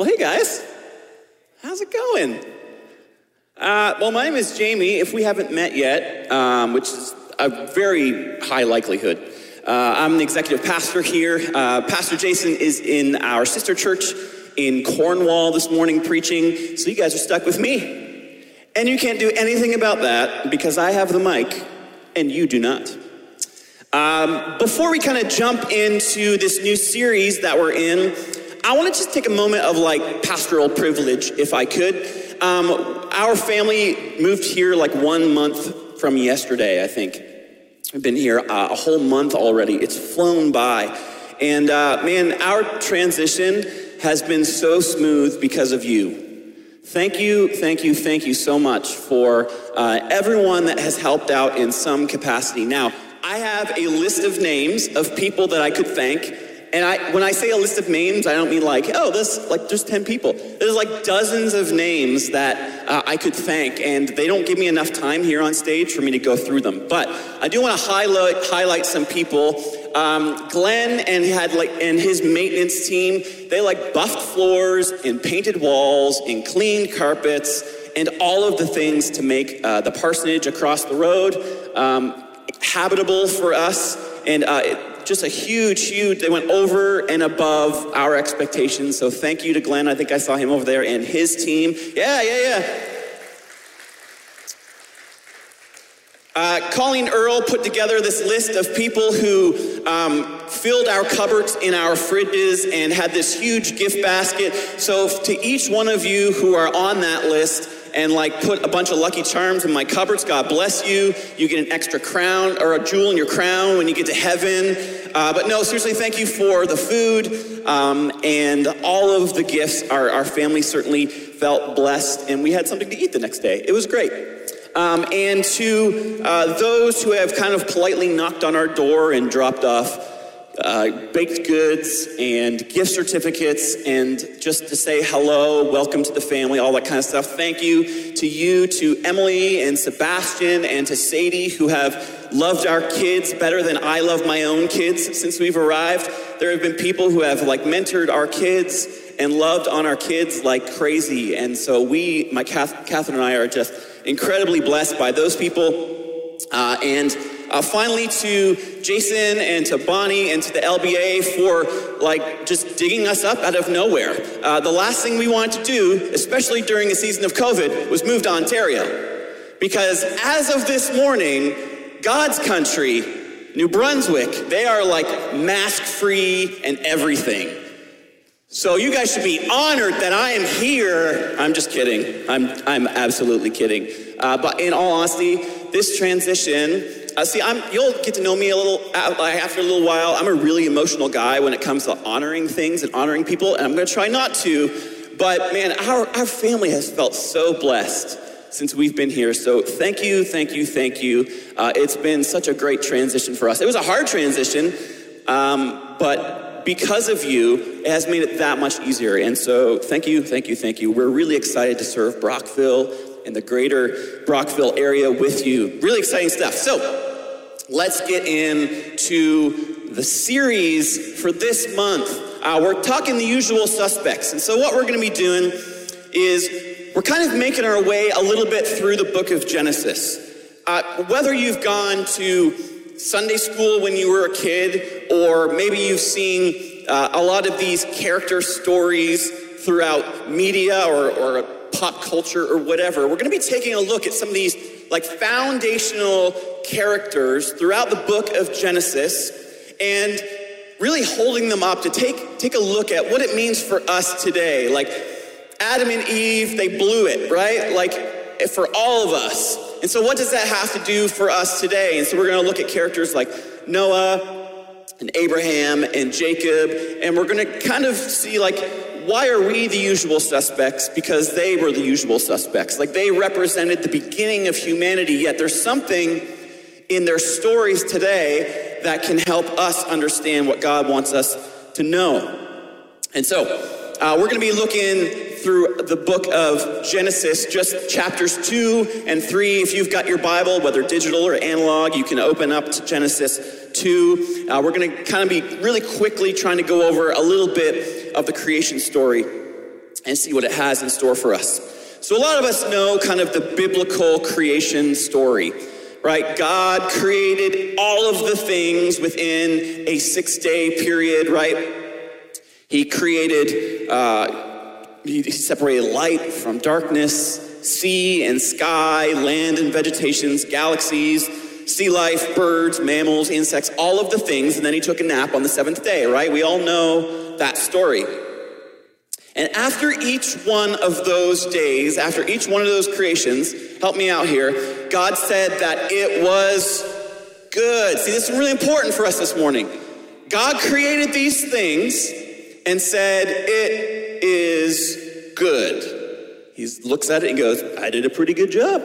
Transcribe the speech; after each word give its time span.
Well, 0.00 0.08
hey 0.08 0.16
guys, 0.16 0.64
how's 1.62 1.82
it 1.82 1.92
going? 1.92 2.42
Uh, 3.54 3.96
well, 4.00 4.10
my 4.10 4.24
name 4.24 4.34
is 4.34 4.56
Jamie. 4.56 4.98
If 4.98 5.12
we 5.12 5.22
haven't 5.22 5.52
met 5.52 5.76
yet, 5.76 6.32
um, 6.32 6.72
which 6.72 6.88
is 6.88 7.14
a 7.38 7.66
very 7.74 8.40
high 8.40 8.62
likelihood, 8.62 9.18
uh, 9.66 9.94
I'm 9.98 10.16
the 10.16 10.22
executive 10.22 10.64
pastor 10.64 11.02
here. 11.02 11.38
Uh, 11.54 11.82
pastor 11.82 12.16
Jason 12.16 12.52
is 12.52 12.80
in 12.80 13.16
our 13.16 13.44
sister 13.44 13.74
church 13.74 14.14
in 14.56 14.84
Cornwall 14.84 15.52
this 15.52 15.70
morning 15.70 16.02
preaching, 16.02 16.78
so 16.78 16.88
you 16.88 16.96
guys 16.96 17.14
are 17.14 17.18
stuck 17.18 17.44
with 17.44 17.58
me. 17.58 18.46
And 18.74 18.88
you 18.88 18.98
can't 18.98 19.20
do 19.20 19.30
anything 19.36 19.74
about 19.74 19.98
that 19.98 20.50
because 20.50 20.78
I 20.78 20.92
have 20.92 21.12
the 21.12 21.18
mic 21.18 21.62
and 22.16 22.32
you 22.32 22.46
do 22.46 22.58
not. 22.58 22.96
Um, 23.92 24.56
before 24.56 24.90
we 24.92 24.98
kind 24.98 25.18
of 25.18 25.30
jump 25.30 25.70
into 25.70 26.38
this 26.38 26.62
new 26.62 26.76
series 26.76 27.42
that 27.42 27.58
we're 27.58 27.72
in, 27.72 28.14
I 28.62 28.76
want 28.76 28.92
to 28.92 28.98
just 28.98 29.14
take 29.14 29.26
a 29.26 29.30
moment 29.30 29.64
of 29.64 29.76
like 29.76 30.22
pastoral 30.22 30.68
privilege, 30.68 31.30
if 31.32 31.54
I 31.54 31.64
could. 31.64 31.94
Um, 32.42 33.08
our 33.12 33.34
family 33.34 34.16
moved 34.20 34.44
here 34.44 34.74
like 34.74 34.94
one 34.94 35.34
month 35.34 36.00
from 36.00 36.16
yesterday, 36.16 36.84
I 36.84 36.86
think. 36.86 37.20
We've 37.92 38.02
been 38.02 38.16
here 38.16 38.38
uh, 38.38 38.68
a 38.70 38.74
whole 38.74 38.98
month 39.00 39.34
already. 39.34 39.76
It's 39.76 40.14
flown 40.14 40.52
by. 40.52 40.84
And 41.40 41.70
uh, 41.70 42.02
man, 42.04 42.40
our 42.42 42.62
transition 42.80 43.64
has 44.02 44.22
been 44.22 44.44
so 44.44 44.80
smooth 44.80 45.40
because 45.40 45.72
of 45.72 45.84
you. 45.84 46.28
Thank 46.84 47.18
you, 47.18 47.48
thank 47.48 47.84
you, 47.84 47.94
thank 47.94 48.26
you 48.26 48.34
so 48.34 48.58
much 48.58 48.94
for 48.94 49.48
uh, 49.76 50.00
everyone 50.10 50.66
that 50.66 50.78
has 50.78 50.98
helped 50.98 51.30
out 51.30 51.56
in 51.56 51.72
some 51.72 52.06
capacity. 52.06 52.64
Now, 52.64 52.92
I 53.22 53.38
have 53.38 53.72
a 53.76 53.86
list 53.86 54.24
of 54.24 54.40
names 54.40 54.88
of 54.96 55.14
people 55.16 55.46
that 55.48 55.62
I 55.62 55.70
could 55.70 55.86
thank 55.86 56.49
and 56.72 56.84
I, 56.84 57.12
when 57.12 57.22
I 57.22 57.32
say 57.32 57.50
a 57.50 57.56
list 57.56 57.78
of 57.78 57.88
names, 57.88 58.26
I 58.26 58.32
don't 58.32 58.50
mean 58.50 58.62
like, 58.62 58.90
oh, 58.94 59.10
this, 59.10 59.48
like, 59.50 59.68
there's 59.68 59.82
10 59.82 60.04
people. 60.04 60.32
There's 60.32 60.76
like 60.76 61.02
dozens 61.04 61.52
of 61.52 61.72
names 61.72 62.30
that 62.30 62.88
uh, 62.88 63.02
I 63.06 63.16
could 63.16 63.34
thank, 63.34 63.80
and 63.80 64.08
they 64.08 64.26
don't 64.26 64.46
give 64.46 64.58
me 64.58 64.68
enough 64.68 64.92
time 64.92 65.24
here 65.24 65.42
on 65.42 65.52
stage 65.54 65.92
for 65.92 66.02
me 66.02 66.12
to 66.12 66.18
go 66.18 66.36
through 66.36 66.60
them. 66.60 66.86
But 66.88 67.08
I 67.42 67.48
do 67.48 67.60
want 67.60 67.78
to 67.78 67.90
highlight, 67.90 68.36
highlight 68.44 68.86
some 68.86 69.04
people. 69.04 69.62
Um, 69.94 70.48
Glenn 70.48 71.00
and 71.00 71.24
had 71.24 71.54
like, 71.54 71.70
and 71.82 71.98
his 71.98 72.22
maintenance 72.22 72.88
team, 72.88 73.22
they 73.48 73.60
like 73.60 73.92
buffed 73.92 74.20
floors 74.20 74.92
and 75.04 75.20
painted 75.20 75.60
walls 75.60 76.20
and 76.26 76.46
cleaned 76.46 76.94
carpets 76.94 77.64
and 77.96 78.08
all 78.20 78.44
of 78.44 78.56
the 78.58 78.66
things 78.66 79.10
to 79.10 79.22
make 79.22 79.60
uh, 79.64 79.80
the 79.80 79.90
parsonage 79.90 80.46
across 80.46 80.84
the 80.84 80.94
road 80.94 81.34
um, 81.74 82.24
habitable 82.62 83.26
for 83.26 83.52
us. 83.52 83.96
And 84.26 84.44
uh, 84.44 84.89
just 85.04 85.22
a 85.22 85.28
huge, 85.28 85.88
huge, 85.88 86.20
they 86.20 86.28
went 86.28 86.50
over 86.50 87.00
and 87.10 87.22
above 87.22 87.92
our 87.94 88.16
expectations. 88.16 88.98
So 88.98 89.10
thank 89.10 89.44
you 89.44 89.54
to 89.54 89.60
Glenn. 89.60 89.88
I 89.88 89.94
think 89.94 90.12
I 90.12 90.18
saw 90.18 90.36
him 90.36 90.50
over 90.50 90.64
there 90.64 90.84
and 90.84 91.04
his 91.04 91.44
team. 91.44 91.74
Yeah, 91.94 92.22
yeah, 92.22 92.48
yeah. 92.48 92.90
Uh, 96.36 96.70
Colleen 96.70 97.08
Earl 97.08 97.42
put 97.42 97.64
together 97.64 98.00
this 98.00 98.24
list 98.24 98.52
of 98.52 98.74
people 98.76 99.12
who 99.12 99.84
um, 99.86 100.38
filled 100.48 100.86
our 100.86 101.02
cupboards 101.02 101.56
in 101.56 101.74
our 101.74 101.94
fridges 101.94 102.72
and 102.72 102.92
had 102.92 103.10
this 103.10 103.38
huge 103.38 103.76
gift 103.76 104.00
basket. 104.00 104.54
So, 104.80 105.08
to 105.24 105.44
each 105.44 105.68
one 105.68 105.88
of 105.88 106.04
you 106.04 106.32
who 106.32 106.54
are 106.54 106.74
on 106.74 107.00
that 107.00 107.24
list, 107.24 107.68
and 107.94 108.12
like 108.12 108.40
put 108.42 108.64
a 108.64 108.68
bunch 108.68 108.90
of 108.90 108.98
lucky 108.98 109.22
charms 109.22 109.64
in 109.64 109.72
my 109.72 109.84
cupboards. 109.84 110.24
God 110.24 110.48
bless 110.48 110.86
you. 110.86 111.14
You 111.36 111.48
get 111.48 111.66
an 111.66 111.72
extra 111.72 112.00
crown 112.00 112.60
or 112.60 112.74
a 112.74 112.84
jewel 112.84 113.10
in 113.10 113.16
your 113.16 113.26
crown 113.26 113.78
when 113.78 113.88
you 113.88 113.94
get 113.94 114.06
to 114.06 114.14
heaven. 114.14 114.76
Uh, 115.14 115.32
but 115.32 115.48
no, 115.48 115.62
seriously, 115.62 115.94
thank 115.94 116.18
you 116.18 116.26
for 116.26 116.66
the 116.66 116.76
food 116.76 117.66
um, 117.66 118.12
and 118.22 118.66
all 118.82 119.10
of 119.10 119.34
the 119.34 119.42
gifts. 119.42 119.88
Our, 119.90 120.10
our 120.10 120.24
family 120.24 120.62
certainly 120.62 121.06
felt 121.06 121.76
blessed, 121.76 122.28
and 122.28 122.42
we 122.42 122.52
had 122.52 122.68
something 122.68 122.90
to 122.90 122.96
eat 122.96 123.12
the 123.12 123.18
next 123.18 123.38
day. 123.38 123.64
It 123.66 123.72
was 123.72 123.86
great. 123.86 124.12
Um, 124.76 125.04
and 125.12 125.42
to 125.42 126.20
uh, 126.24 126.58
those 126.58 127.02
who 127.02 127.12
have 127.12 127.34
kind 127.34 127.54
of 127.54 127.66
politely 127.66 128.08
knocked 128.14 128.44
on 128.44 128.54
our 128.54 128.68
door 128.68 129.12
and 129.12 129.30
dropped 129.30 129.64
off 129.64 130.09
uh, 130.64 131.12
baked 131.12 131.46
goods 131.46 132.08
and 132.18 132.68
gift 132.68 132.90
certificates 132.90 133.76
and 133.86 134.24
just 134.40 134.68
to 134.68 134.76
say 134.76 135.02
hello, 135.02 135.70
welcome 135.70 136.02
to 136.02 136.12
the 136.12 136.20
family, 136.20 136.58
all 136.58 136.72
that 136.72 136.84
kind 136.84 136.98
of 136.98 137.04
stuff. 137.04 137.26
Thank 137.26 137.62
you 137.62 138.12
to 138.14 138.26
you, 138.26 138.66
to 138.66 139.00
Emily 139.04 139.62
and 139.62 139.78
Sebastian 139.78 140.64
and 140.64 140.86
to 140.86 140.96
Sadie 140.96 141.48
who 141.48 141.68
have 141.68 142.28
loved 142.32 142.66
our 142.66 142.80
kids 142.80 143.34
better 143.34 143.62
than 143.62 143.82
I 143.82 144.00
love 144.00 144.26
my 144.26 144.42
own 144.44 144.68
kids 144.68 145.18
since 145.18 145.40
we've 145.40 145.56
arrived. 145.56 146.10
There 146.38 146.50
have 146.50 146.62
been 146.62 146.76
people 146.76 147.10
who 147.10 147.22
have 147.22 147.42
like 147.42 147.62
mentored 147.62 148.08
our 148.08 148.26
kids 148.26 148.86
and 149.18 149.32
loved 149.32 149.68
on 149.68 149.86
our 149.86 149.96
kids 149.96 150.44
like 150.44 150.74
crazy. 150.76 151.36
And 151.36 151.56
so 151.56 151.82
we, 151.82 152.28
my 152.32 152.44
Catherine 152.44 153.16
and 153.16 153.24
I 153.24 153.34
are 153.34 153.48
just 153.48 153.72
incredibly 154.04 154.60
blessed 154.60 154.98
by 154.98 155.12
those 155.12 155.36
people. 155.36 155.98
Uh, 156.50 156.78
and 156.82 157.16
uh, 157.50 157.62
finally, 157.62 158.08
to 158.08 158.82
Jason 158.82 159.38
and 159.38 159.66
to 159.66 159.78
Bonnie 159.78 160.30
and 160.32 160.42
to 160.42 160.52
the 160.52 160.60
LBA 160.60 161.24
for 161.36 162.02
like 162.02 162.46
just 162.46 162.76
digging 162.76 163.06
us 163.06 163.24
up 163.24 163.38
out 163.38 163.54
of 163.54 163.68
nowhere. 163.68 164.16
Uh, 164.42 164.60
the 164.60 164.70
last 164.70 165.02
thing 165.02 165.18
we 165.18 165.28
wanted 165.28 165.52
to 165.52 165.64
do, 165.64 166.10
especially 166.14 166.62
during 166.62 166.88
the 166.88 166.94
season 166.94 167.24
of 167.24 167.34
COVID, 167.34 167.90
was 167.90 168.04
move 168.04 168.22
to 168.22 168.30
Ontario. 168.30 169.08
Because 169.60 170.04
as 170.24 170.48
of 170.48 170.66
this 170.66 170.94
morning, 170.94 171.54
God's 172.02 172.38
country, 172.38 173.00
New 173.54 173.68
Brunswick, 173.68 174.48
they 174.48 174.64
are 174.64 174.84
like 174.84 175.06
mask 175.34 175.82
free 175.82 176.60
and 176.64 176.78
everything. 176.78 177.48
So 178.52 178.76
you 178.76 178.92
guys 178.92 179.12
should 179.14 179.22
be 179.22 179.48
honored 179.48 179.94
that 179.94 180.12
I 180.12 180.30
am 180.30 180.44
here. 180.60 181.36
I'm 181.38 181.54
just 181.54 181.70
kidding. 181.70 182.28
I'm, 182.28 182.50
I'm 182.66 182.88
absolutely 182.88 183.50
kidding. 183.50 183.88
Uh, 184.18 184.38
but 184.38 184.60
in 184.60 184.72
all 184.72 184.92
honesty, 184.92 185.36
this 185.70 185.96
transition 185.96 186.99
uh, 187.16 187.24
see, 187.24 187.42
I'm, 187.42 187.62
you'll 187.72 187.92
get 188.02 188.14
to 188.14 188.22
know 188.22 188.36
me 188.36 188.50
a 188.50 188.56
little 188.56 188.80
uh, 188.94 189.14
after 189.22 189.60
a 189.60 189.62
little 189.62 189.86
while. 189.86 190.14
I'm 190.14 190.26
a 190.26 190.34
really 190.34 190.66
emotional 190.66 191.08
guy 191.08 191.40
when 191.40 191.52
it 191.52 191.60
comes 191.60 191.84
to 191.84 191.96
honoring 192.04 192.48
things 192.48 192.82
and 192.82 192.94
honoring 192.94 193.24
people, 193.24 193.54
and 193.54 193.64
I'm 193.64 193.74
going 193.74 193.86
to 193.86 193.92
try 193.92 194.08
not 194.08 194.34
to. 194.36 195.16
But 195.18 195.52
man, 195.52 195.72
our, 195.80 196.08
our 196.16 196.26
family 196.26 196.70
has 196.70 196.90
felt 196.90 197.14
so 197.14 197.58
blessed 197.58 198.18
since 198.52 198.74
we've 198.74 198.96
been 198.96 199.10
here. 199.10 199.34
So 199.34 199.62
thank 199.62 200.02
you, 200.02 200.24
thank 200.24 200.52
you, 200.52 200.66
thank 200.66 201.02
you. 201.02 201.26
Uh, 201.56 201.72
it's 201.76 201.96
been 201.96 202.24
such 202.24 202.48
a 202.48 202.54
great 202.54 202.82
transition 202.82 203.34
for 203.34 203.48
us. 203.48 203.60
It 203.60 203.66
was 203.66 203.76
a 203.76 203.82
hard 203.82 204.06
transition, 204.06 204.72
um, 205.26 205.96
but 205.98 206.64
because 206.64 207.08
of 207.08 207.24
you, 207.24 207.82
it 207.84 207.90
has 207.90 208.06
made 208.06 208.22
it 208.22 208.38
that 208.38 208.58
much 208.58 208.80
easier. 208.80 209.16
And 209.16 209.36
so 209.36 209.78
thank 209.78 210.06
you, 210.06 210.22
thank 210.22 210.48
you, 210.48 210.56
thank 210.56 210.80
you. 210.80 210.90
We're 210.90 211.08
really 211.08 211.36
excited 211.36 211.78
to 211.78 211.84
serve 211.84 212.20
Brockville 212.20 212.92
in 213.24 213.32
the 213.32 213.40
greater 213.40 214.22
Brockville 214.26 214.74
area 214.76 215.10
with 215.10 215.46
you. 215.46 215.78
Really 215.82 216.00
exciting 216.00 216.28
stuff. 216.28 216.54
So 216.54 217.26
let's 217.68 218.06
get 218.06 218.26
into 218.26 219.92
the 219.92 220.02
series 220.02 221.20
for 221.20 221.32
this 221.32 221.74
month. 221.76 222.08
Uh, 222.42 222.58
we're 222.62 222.82
talking 222.82 223.18
the 223.18 223.24
usual 223.24 223.66
suspects. 223.66 224.32
And 224.32 224.40
so 224.40 224.56
what 224.56 224.74
we're 224.74 224.82
going 224.82 224.94
to 224.94 225.00
be 225.00 225.10
doing 225.10 225.52
is 226.12 226.94
we're 226.94 227.02
kind 227.02 227.28
of 227.28 227.38
making 227.38 227.64
our 227.64 227.82
way 227.82 228.10
a 228.10 228.20
little 228.20 228.46
bit 228.46 228.66
through 228.66 228.96
the 228.96 229.04
book 229.04 229.30
of 229.30 229.46
Genesis. 229.46 230.28
Uh, 230.66 231.04
whether 231.04 231.34
you've 231.34 231.62
gone 231.62 232.04
to 232.04 232.98
Sunday 232.98 233.36
school 233.36 233.80
when 233.80 233.96
you 233.96 234.10
were 234.10 234.26
a 234.26 234.34
kid, 234.34 235.10
or 235.10 235.52
maybe 235.54 235.78
you've 235.78 236.00
seen 236.00 236.86
uh, 236.88 237.10
a 237.12 237.22
lot 237.22 237.46
of 237.46 237.58
these 237.58 237.84
character 237.86 238.42
stories 238.42 239.30
throughout 239.64 240.30
media 240.30 240.84
or, 240.86 241.10
or 241.10 241.59
pop 241.72 242.02
culture 242.02 242.46
or 242.46 242.58
whatever, 242.58 243.02
we're 243.02 243.16
going 243.16 243.30
to 243.30 243.30
be 243.30 243.38
taking 243.38 243.74
a 243.74 243.80
look 243.80 244.06
at 244.06 244.12
some 244.12 244.28
of 244.28 244.34
these 244.34 244.56
like 244.90 245.04
foundational 245.04 246.34
characters 246.64 247.52
throughout 247.52 247.90
the 247.90 247.96
book 247.96 248.30
of 248.34 248.52
Genesis 248.52 249.72
and 249.80 250.20
really 250.78 251.04
holding 251.04 251.48
them 251.48 251.62
up 251.62 251.82
to 251.82 251.90
take 251.90 252.38
take 252.38 252.54
a 252.54 252.58
look 252.58 252.90
at 252.90 253.04
what 253.10 253.20
it 253.20 253.34
means 253.36 253.62
for 253.62 253.80
us 253.88 254.22
today. 254.22 254.72
Like 254.72 254.88
Adam 255.60 255.90
and 255.90 256.08
Eve, 256.08 256.56
they 256.56 256.68
blew 256.78 257.06
it, 257.06 257.30
right? 257.30 257.72
Like 257.72 257.92
for 258.48 258.68
all 258.74 259.08
of 259.08 259.14
us. 259.14 259.58
And 259.82 259.90
so 259.90 260.02
what 260.02 260.16
does 260.16 260.30
that 260.32 260.48
have 260.48 260.72
to 260.72 260.84
do 260.84 261.08
for 261.08 261.30
us 261.30 261.60
today? 261.60 261.98
And 261.98 262.06
so 262.06 262.16
we're 262.16 262.28
going 262.28 262.42
to 262.42 262.46
look 262.46 262.60
at 262.60 262.68
characters 262.68 263.14
like 263.14 263.28
Noah 263.68 264.38
and 265.00 265.10
Abraham 265.14 265.84
and 265.84 266.12
Jacob 266.12 266.70
and 267.02 267.16
we're 267.16 267.26
going 267.26 267.46
to 267.46 267.60
kind 267.60 267.84
of 267.84 267.96
see 267.96 268.38
like 268.38 268.58
why 269.06 269.28
are 269.28 269.40
we 269.40 269.66
the 269.66 269.78
usual 269.78 270.20
suspects? 270.20 270.88
Because 270.88 271.34
they 271.34 271.56
were 271.56 271.72
the 271.72 271.80
usual 271.80 272.18
suspects. 272.18 272.78
Like 272.78 272.92
they 272.92 273.10
represented 273.10 273.82
the 273.82 273.88
beginning 273.88 274.48
of 274.48 274.56
humanity, 274.56 275.14
yet 275.14 275.38
there's 275.38 275.60
something 275.60 276.26
in 276.88 277.04
their 277.04 277.18
stories 277.18 277.84
today 277.84 278.80
that 278.82 279.02
can 279.02 279.18
help 279.18 279.46
us 279.58 279.84
understand 279.84 280.46
what 280.48 280.60
God 280.60 280.88
wants 280.88 281.12
us 281.12 281.36
to 281.74 281.82
know. 281.82 282.48
And 283.14 283.24
so, 283.24 283.44
uh, 284.00 284.16
we're 284.18 284.28
going 284.28 284.40
to 284.40 284.40
be 284.40 284.52
looking 284.52 285.30
through 285.42 285.82
the 285.86 285.96
book 285.96 286.26
of 286.32 286.84
Genesis, 286.84 287.46
just 287.46 287.90
chapters 287.90 288.48
two 288.48 289.04
and 289.06 289.22
three. 289.22 289.60
If 289.60 289.74
you've 289.74 289.90
got 289.90 290.06
your 290.06 290.18
Bible, 290.18 290.60
whether 290.60 290.82
digital 290.82 291.26
or 291.26 291.34
analog, 291.34 291.94
you 291.94 292.04
can 292.04 292.18
open 292.18 292.50
up 292.50 292.70
to 292.72 292.84
Genesis 292.84 293.70
2. 293.74 294.48
Uh, 294.50 294.60
we're 294.62 294.72
going 294.72 294.90
to 294.90 295.04
kind 295.04 295.22
of 295.22 295.28
be 295.28 295.40
really 295.62 295.80
quickly 295.80 296.32
trying 296.32 296.56
to 296.56 296.62
go 296.62 296.88
over 296.88 297.10
a 297.10 297.20
little 297.20 297.54
bit 297.54 297.99
of 298.14 298.26
the 298.26 298.32
creation 298.32 298.78
story. 298.78 299.24
and 300.06 300.16
see 300.16 300.32
what 300.32 300.44
it 300.44 300.52
has 300.52 300.82
in 300.82 300.88
store 300.88 301.14
for 301.14 301.34
us. 301.34 301.60
So, 302.00 302.16
a 302.16 302.18
lot 302.18 302.38
of 302.38 302.44
us 302.46 302.62
know 302.70 302.98
kind 302.98 303.20
of 303.20 303.34
the 303.34 303.52
biblical 303.54 304.20
creation 304.20 304.94
story, 304.94 305.52
right? 306.02 306.36
God 306.38 306.90
created 306.90 307.78
all 307.78 308.08
of 308.08 308.20
the 308.20 308.34
things 308.34 308.98
within 308.98 309.86
a 309.86 309.98
six 309.98 310.38
day 310.38 310.82
period, 310.82 311.28
right? 311.28 311.68
He 312.68 312.86
created, 312.86 313.90
uh, 313.90 314.86
he 315.04 315.30
separated 315.30 315.92
light 315.92 316.32
from 316.32 316.58
darkness, 316.58 317.50
sea 317.62 318.24
and 318.24 318.40
sky, 318.40 319.12
land 319.12 319.58
and 319.58 319.70
vegetations, 319.70 320.46
galaxies, 320.46 321.28
sea 321.66 321.90
life, 321.90 322.34
birds, 322.34 322.80
mammals, 322.80 323.28
insects, 323.28 323.70
all 323.76 324.00
of 324.00 324.10
the 324.10 324.18
things, 324.18 324.56
and 324.56 324.64
then 324.64 324.72
he 324.72 324.80
took 324.80 325.00
a 325.00 325.04
nap 325.04 325.34
on 325.34 325.42
the 325.42 325.48
seventh 325.48 325.84
day, 325.84 326.06
right? 326.06 326.32
We 326.32 326.42
all 326.42 326.58
know 326.58 327.29
that 327.40 327.58
story. 327.58 328.04
And 329.34 329.50
after 329.56 329.90
each 329.90 330.34
one 330.44 330.74
of 330.76 331.04
those 331.04 331.46
days, 331.46 331.98
after 331.98 332.26
each 332.26 332.46
one 332.46 332.62
of 332.62 332.68
those 332.68 332.88
creations, 332.88 333.78
help 333.78 333.96
me 333.96 334.10
out 334.10 334.26
here, 334.26 334.88
God 334.90 335.16
said 335.16 335.58
that 335.60 335.90
it 335.90 336.22
was 336.22 336.82
good. 337.52 337.98
See, 337.98 338.10
this 338.10 338.28
is 338.28 338.38
really 338.38 338.50
important 338.50 338.94
for 338.94 339.06
us 339.06 339.18
this 339.18 339.36
morning. 339.36 339.68
God 340.28 340.56
created 340.60 341.12
these 341.12 341.50
things 341.50 342.10
and 342.66 342.80
said, 342.80 343.26
It 343.28 344.22
is 344.22 345.32
good. 345.36 346.52
He 346.54 346.68
looks 346.84 347.08
at 347.10 347.24
it 347.24 347.30
and 347.30 347.38
goes, 347.38 347.62
I 347.78 347.90
did 347.90 348.04
a 348.04 348.10
pretty 348.10 348.34
good 348.34 348.50
job. 348.50 348.82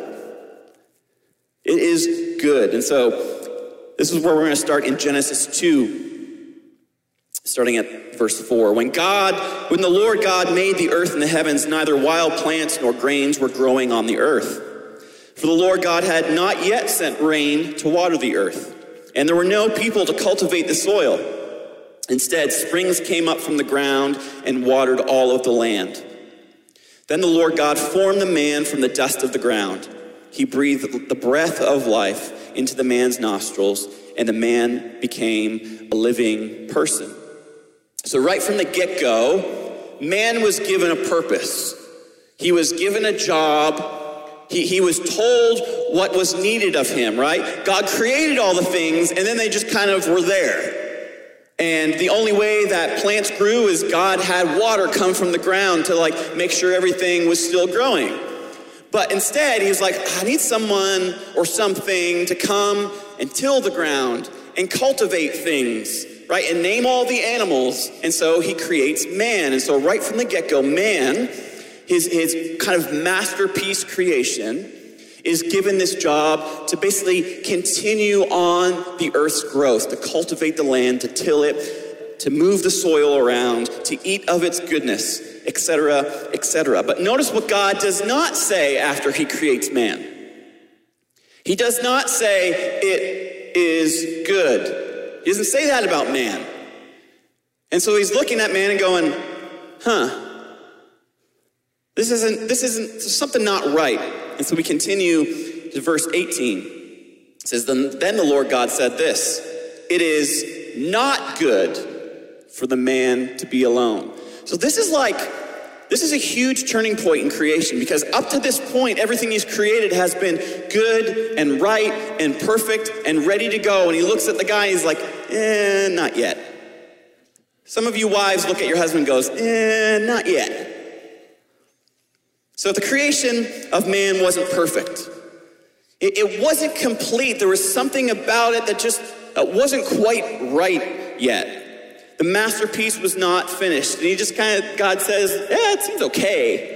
It 1.64 1.80
is 1.80 2.42
good. 2.42 2.74
And 2.74 2.84
so, 2.84 3.10
this 3.98 4.12
is 4.12 4.24
where 4.24 4.36
we're 4.36 4.44
going 4.44 4.52
to 4.52 4.56
start 4.56 4.86
in 4.86 4.98
Genesis 4.98 5.60
2, 5.60 6.05
starting 7.46 7.78
at 7.78 8.18
verse 8.18 8.42
4. 8.42 8.74
When 8.74 8.90
God, 8.90 9.70
when 9.70 9.80
the 9.80 9.90
Lord 9.90 10.22
God 10.22 10.54
made 10.54 10.78
the 10.78 10.90
earth 10.90 11.14
and 11.14 11.22
the 11.22 11.28
heavens, 11.28 11.68
neither 11.68 11.96
wild 11.96 12.34
plants 12.34 12.80
nor 12.82 12.92
grains 12.92 13.40
were 13.40 13.50
growing 13.50 13.92
on 13.92 14.08
the 14.08 14.18
earth. 14.18 14.62
For 15.38 15.46
the 15.46 15.54
Lord 15.54 15.84
God 15.84 16.04
had 16.04 16.34
not 16.34 16.66
yet 16.66 16.90
sent 16.90 17.22
rain 17.22 17.76
to 17.76 17.90
water 17.90 18.18
the 18.18 18.36
earth, 18.36 18.74
and 19.16 19.30
there 19.30 19.36
were 19.36 19.44
no 19.44 19.70
people 19.70 20.06
to 20.06 20.14
cultivate 20.14 20.68
the 20.68 20.74
soil. 20.74 21.20
Instead, 22.10 22.52
springs 22.52 23.00
came 23.00 23.30
up 23.30 23.40
from 23.40 23.58
the 23.58 23.64
ground 23.64 24.20
and 24.46 24.66
watered 24.66 25.02
all 25.02 25.36
of 25.36 25.44
the 25.44 25.52
land. 25.52 26.04
Then 27.08 27.22
the 27.22 27.28
Lord 27.28 27.56
God 27.56 27.78
formed 27.78 28.22
the 28.22 28.26
man 28.26 28.66
from 28.66 28.82
the 28.82 28.88
dust 28.88 29.22
of 29.22 29.34
the 29.34 29.40
ground. 29.40 29.88
He 30.32 30.46
breathed 30.46 31.10
the 31.10 31.16
breath 31.16 31.62
of 31.62 31.86
life 31.86 32.56
into 32.56 32.76
the 32.76 32.84
man's 32.84 33.20
nostrils, 33.20 33.88
and 34.18 34.28
the 34.28 34.34
man 34.34 35.00
became 35.00 35.90
a 35.92 35.96
living 35.96 36.70
person. 36.70 37.14
So, 38.06 38.20
right 38.20 38.42
from 38.42 38.58
the 38.58 38.66
get 38.66 39.02
go, 39.02 39.98
man 40.00 40.44
was 40.44 40.60
given 40.60 40.92
a 40.92 40.96
purpose. 41.10 41.74
He 42.38 42.52
was 42.52 42.72
given 42.72 43.04
a 43.04 43.18
job. 43.18 43.82
He, 44.48 44.68
he 44.68 44.80
was 44.80 45.00
told 45.00 45.60
what 45.90 46.16
was 46.16 46.36
needed 46.36 46.76
of 46.76 46.88
him, 46.88 47.18
right? 47.18 47.66
God 47.66 47.88
created 47.88 48.38
all 48.38 48.54
the 48.54 48.64
things, 48.64 49.10
and 49.10 49.26
then 49.26 49.38
they 49.38 49.50
just 49.50 49.72
kind 49.72 49.90
of 49.90 50.08
were 50.08 50.22
there. 50.22 50.84
And 51.58 51.96
the 51.96 52.10
only 52.10 52.32
way 52.32 52.68
that 52.68 53.02
plants 53.02 53.36
grew 53.40 53.68
is 53.68 53.84
God 53.84 54.20
had 54.20 54.60
water 54.60 54.88
come 54.88 55.16
from 55.16 55.32
the 55.32 55.40
ground 55.40 55.86
to 55.86 55.96
like 55.96 56.36
make 56.36 56.52
sure 56.52 56.76
everything 56.76 57.28
was 57.28 57.44
still 57.44 57.66
growing. 57.66 58.14
But 58.92 59.12
instead, 59.12 59.64
he 59.64 59.68
was 59.68 59.82
like, 59.82 59.96
I 60.20 60.24
need 60.24 60.42
someone 60.42 61.16
or 61.36 61.44
something 61.44 62.28
to 62.28 62.36
come 62.36 62.92
and 63.20 63.34
till 63.34 63.62
the 63.62 63.72
ground 63.72 64.30
and 64.58 64.70
cultivate 64.70 65.36
things 65.38 66.06
right? 66.30 66.46
And 66.52 66.62
name 66.62 66.86
all 66.86 67.06
the 67.06 67.22
animals. 67.24 67.90
And 68.04 68.14
so 68.14 68.40
he 68.42 68.54
creates 68.54 69.06
man. 69.08 69.54
And 69.54 69.62
so, 69.62 69.80
right 69.80 70.04
from 70.04 70.18
the 70.18 70.26
get 70.26 70.50
go, 70.50 70.62
man, 70.62 71.30
his, 71.88 72.12
his 72.12 72.58
kind 72.60 72.82
of 72.82 72.94
masterpiece 72.94 73.84
creation, 73.84 74.72
is 75.24 75.42
given 75.42 75.80
this 75.80 75.96
job 75.96 76.68
to 76.68 76.78
basically 76.78 77.42
continue 77.42 78.22
on 78.26 78.98
the 79.00 79.12
earth's 79.16 79.44
growth, 79.52 79.90
to 79.90 79.98
cultivate 79.98 80.56
the 80.56 80.64
land, 80.64 81.02
to 81.02 81.08
till 81.08 81.42
it, 81.42 82.20
to 82.20 82.30
move 82.30 82.62
the 82.62 82.70
soil 82.70 83.18
around, 83.18 83.66
to 83.84 83.98
eat 84.08 84.30
of 84.30 84.44
its 84.44 84.60
goodness, 84.60 85.20
etc., 85.48 86.04
etc. 86.32 86.84
But 86.84 87.02
notice 87.02 87.32
what 87.32 87.50
God 87.50 87.80
does 87.80 88.06
not 88.06 88.38
say 88.38 88.78
after 88.78 89.12
he 89.12 89.26
creates 89.26 89.72
man. 89.72 90.12
He 91.44 91.56
does 91.56 91.82
not 91.82 92.10
say, 92.10 92.52
it 92.82 93.58
is 93.58 94.28
good. 94.28 94.85
He 95.26 95.32
doesn't 95.32 95.46
say 95.46 95.68
that 95.68 95.84
about 95.84 96.12
man. 96.12 96.46
And 97.72 97.82
so 97.82 97.98
he's 97.98 98.14
looking 98.14 98.40
at 98.40 98.54
man 98.54 98.72
and 98.72 98.80
going, 98.80 99.14
huh, 99.82 100.22
this 101.96 102.12
isn't, 102.12 102.48
this 102.48 102.62
isn't 102.62 103.02
something 103.02 103.44
not 103.44 103.76
right. 103.76 104.00
And 104.38 104.46
so 104.46 104.56
we 104.56 104.64
continue 104.64 105.72
to 105.72 105.82
verse 105.82 106.08
18. 106.14 106.60
It 106.60 107.48
says, 107.48 107.66
then, 107.66 107.98
then 108.00 108.18
the 108.18 108.24
Lord 108.24 108.50
God 108.50 108.70
said 108.70 108.98
this 109.00 109.40
It 109.90 110.02
is 110.02 110.46
not 110.78 111.40
good 111.40 111.76
for 112.52 112.68
the 112.68 112.78
man 112.78 113.36
to 113.38 113.46
be 113.46 113.64
alone. 113.64 114.14
So 114.46 114.56
this 114.58 114.78
is 114.78 114.92
like 114.92 115.18
this 115.90 116.02
is 116.02 116.14
a 116.14 116.18
huge 116.18 116.72
turning 116.72 116.96
point 116.96 117.24
in 117.24 117.30
creation 117.30 117.80
because 117.80 118.04
up 118.06 118.30
to 118.32 118.40
this 118.40 118.60
point, 118.72 118.98
everything 118.98 119.32
he's 119.32 119.46
created 119.46 119.92
has 119.94 120.16
been 120.16 120.38
good 120.70 121.38
and 121.38 121.62
right 121.62 121.94
and 122.20 122.38
perfect 122.40 122.92
and 123.06 123.26
ready 123.26 123.50
to 123.50 123.60
go. 123.60 123.88
And 123.88 123.96
he 123.96 124.02
looks 124.02 124.28
at 124.28 124.38
the 124.38 124.44
guy 124.44 124.66
and 124.66 124.76
he's 124.76 124.86
like, 124.86 125.00
eh, 125.30 125.90
not 125.92 126.16
yet. 126.18 126.38
Some 127.66 127.88
of 127.88 127.98
you 127.98 128.08
wives 128.08 128.48
look 128.48 128.60
at 128.60 128.68
your 128.68 128.78
husband 128.78 129.00
and 129.00 129.08
goes, 129.08 129.30
eh, 129.30 130.00
not 130.00 130.28
yet. 130.28 130.72
So 132.56 132.72
the 132.72 132.82
creation 132.82 133.48
of 133.74 133.88
man 133.88 134.22
wasn't 134.22 134.50
perfect. 134.52 135.10
It, 136.00 136.42
wasn't 136.42 136.76
complete. 136.76 137.40
There 137.40 137.48
was 137.48 137.74
something 137.74 138.12
about 138.12 138.54
it 138.54 138.68
that 138.68 138.80
just 138.80 139.02
wasn't 139.36 139.86
quite 139.86 140.52
right 140.54 141.20
yet. 141.20 141.65
The 142.18 142.24
masterpiece 142.24 143.00
was 143.00 143.18
not 143.18 143.50
finished. 143.50 143.96
And 143.96 144.06
he 144.06 144.16
just 144.16 144.36
kind 144.36 144.64
of, 144.64 144.78
God 144.78 145.02
says, 145.02 145.32
yeah, 145.32 145.74
it 145.74 145.82
seems 145.82 146.02
okay. 146.02 146.76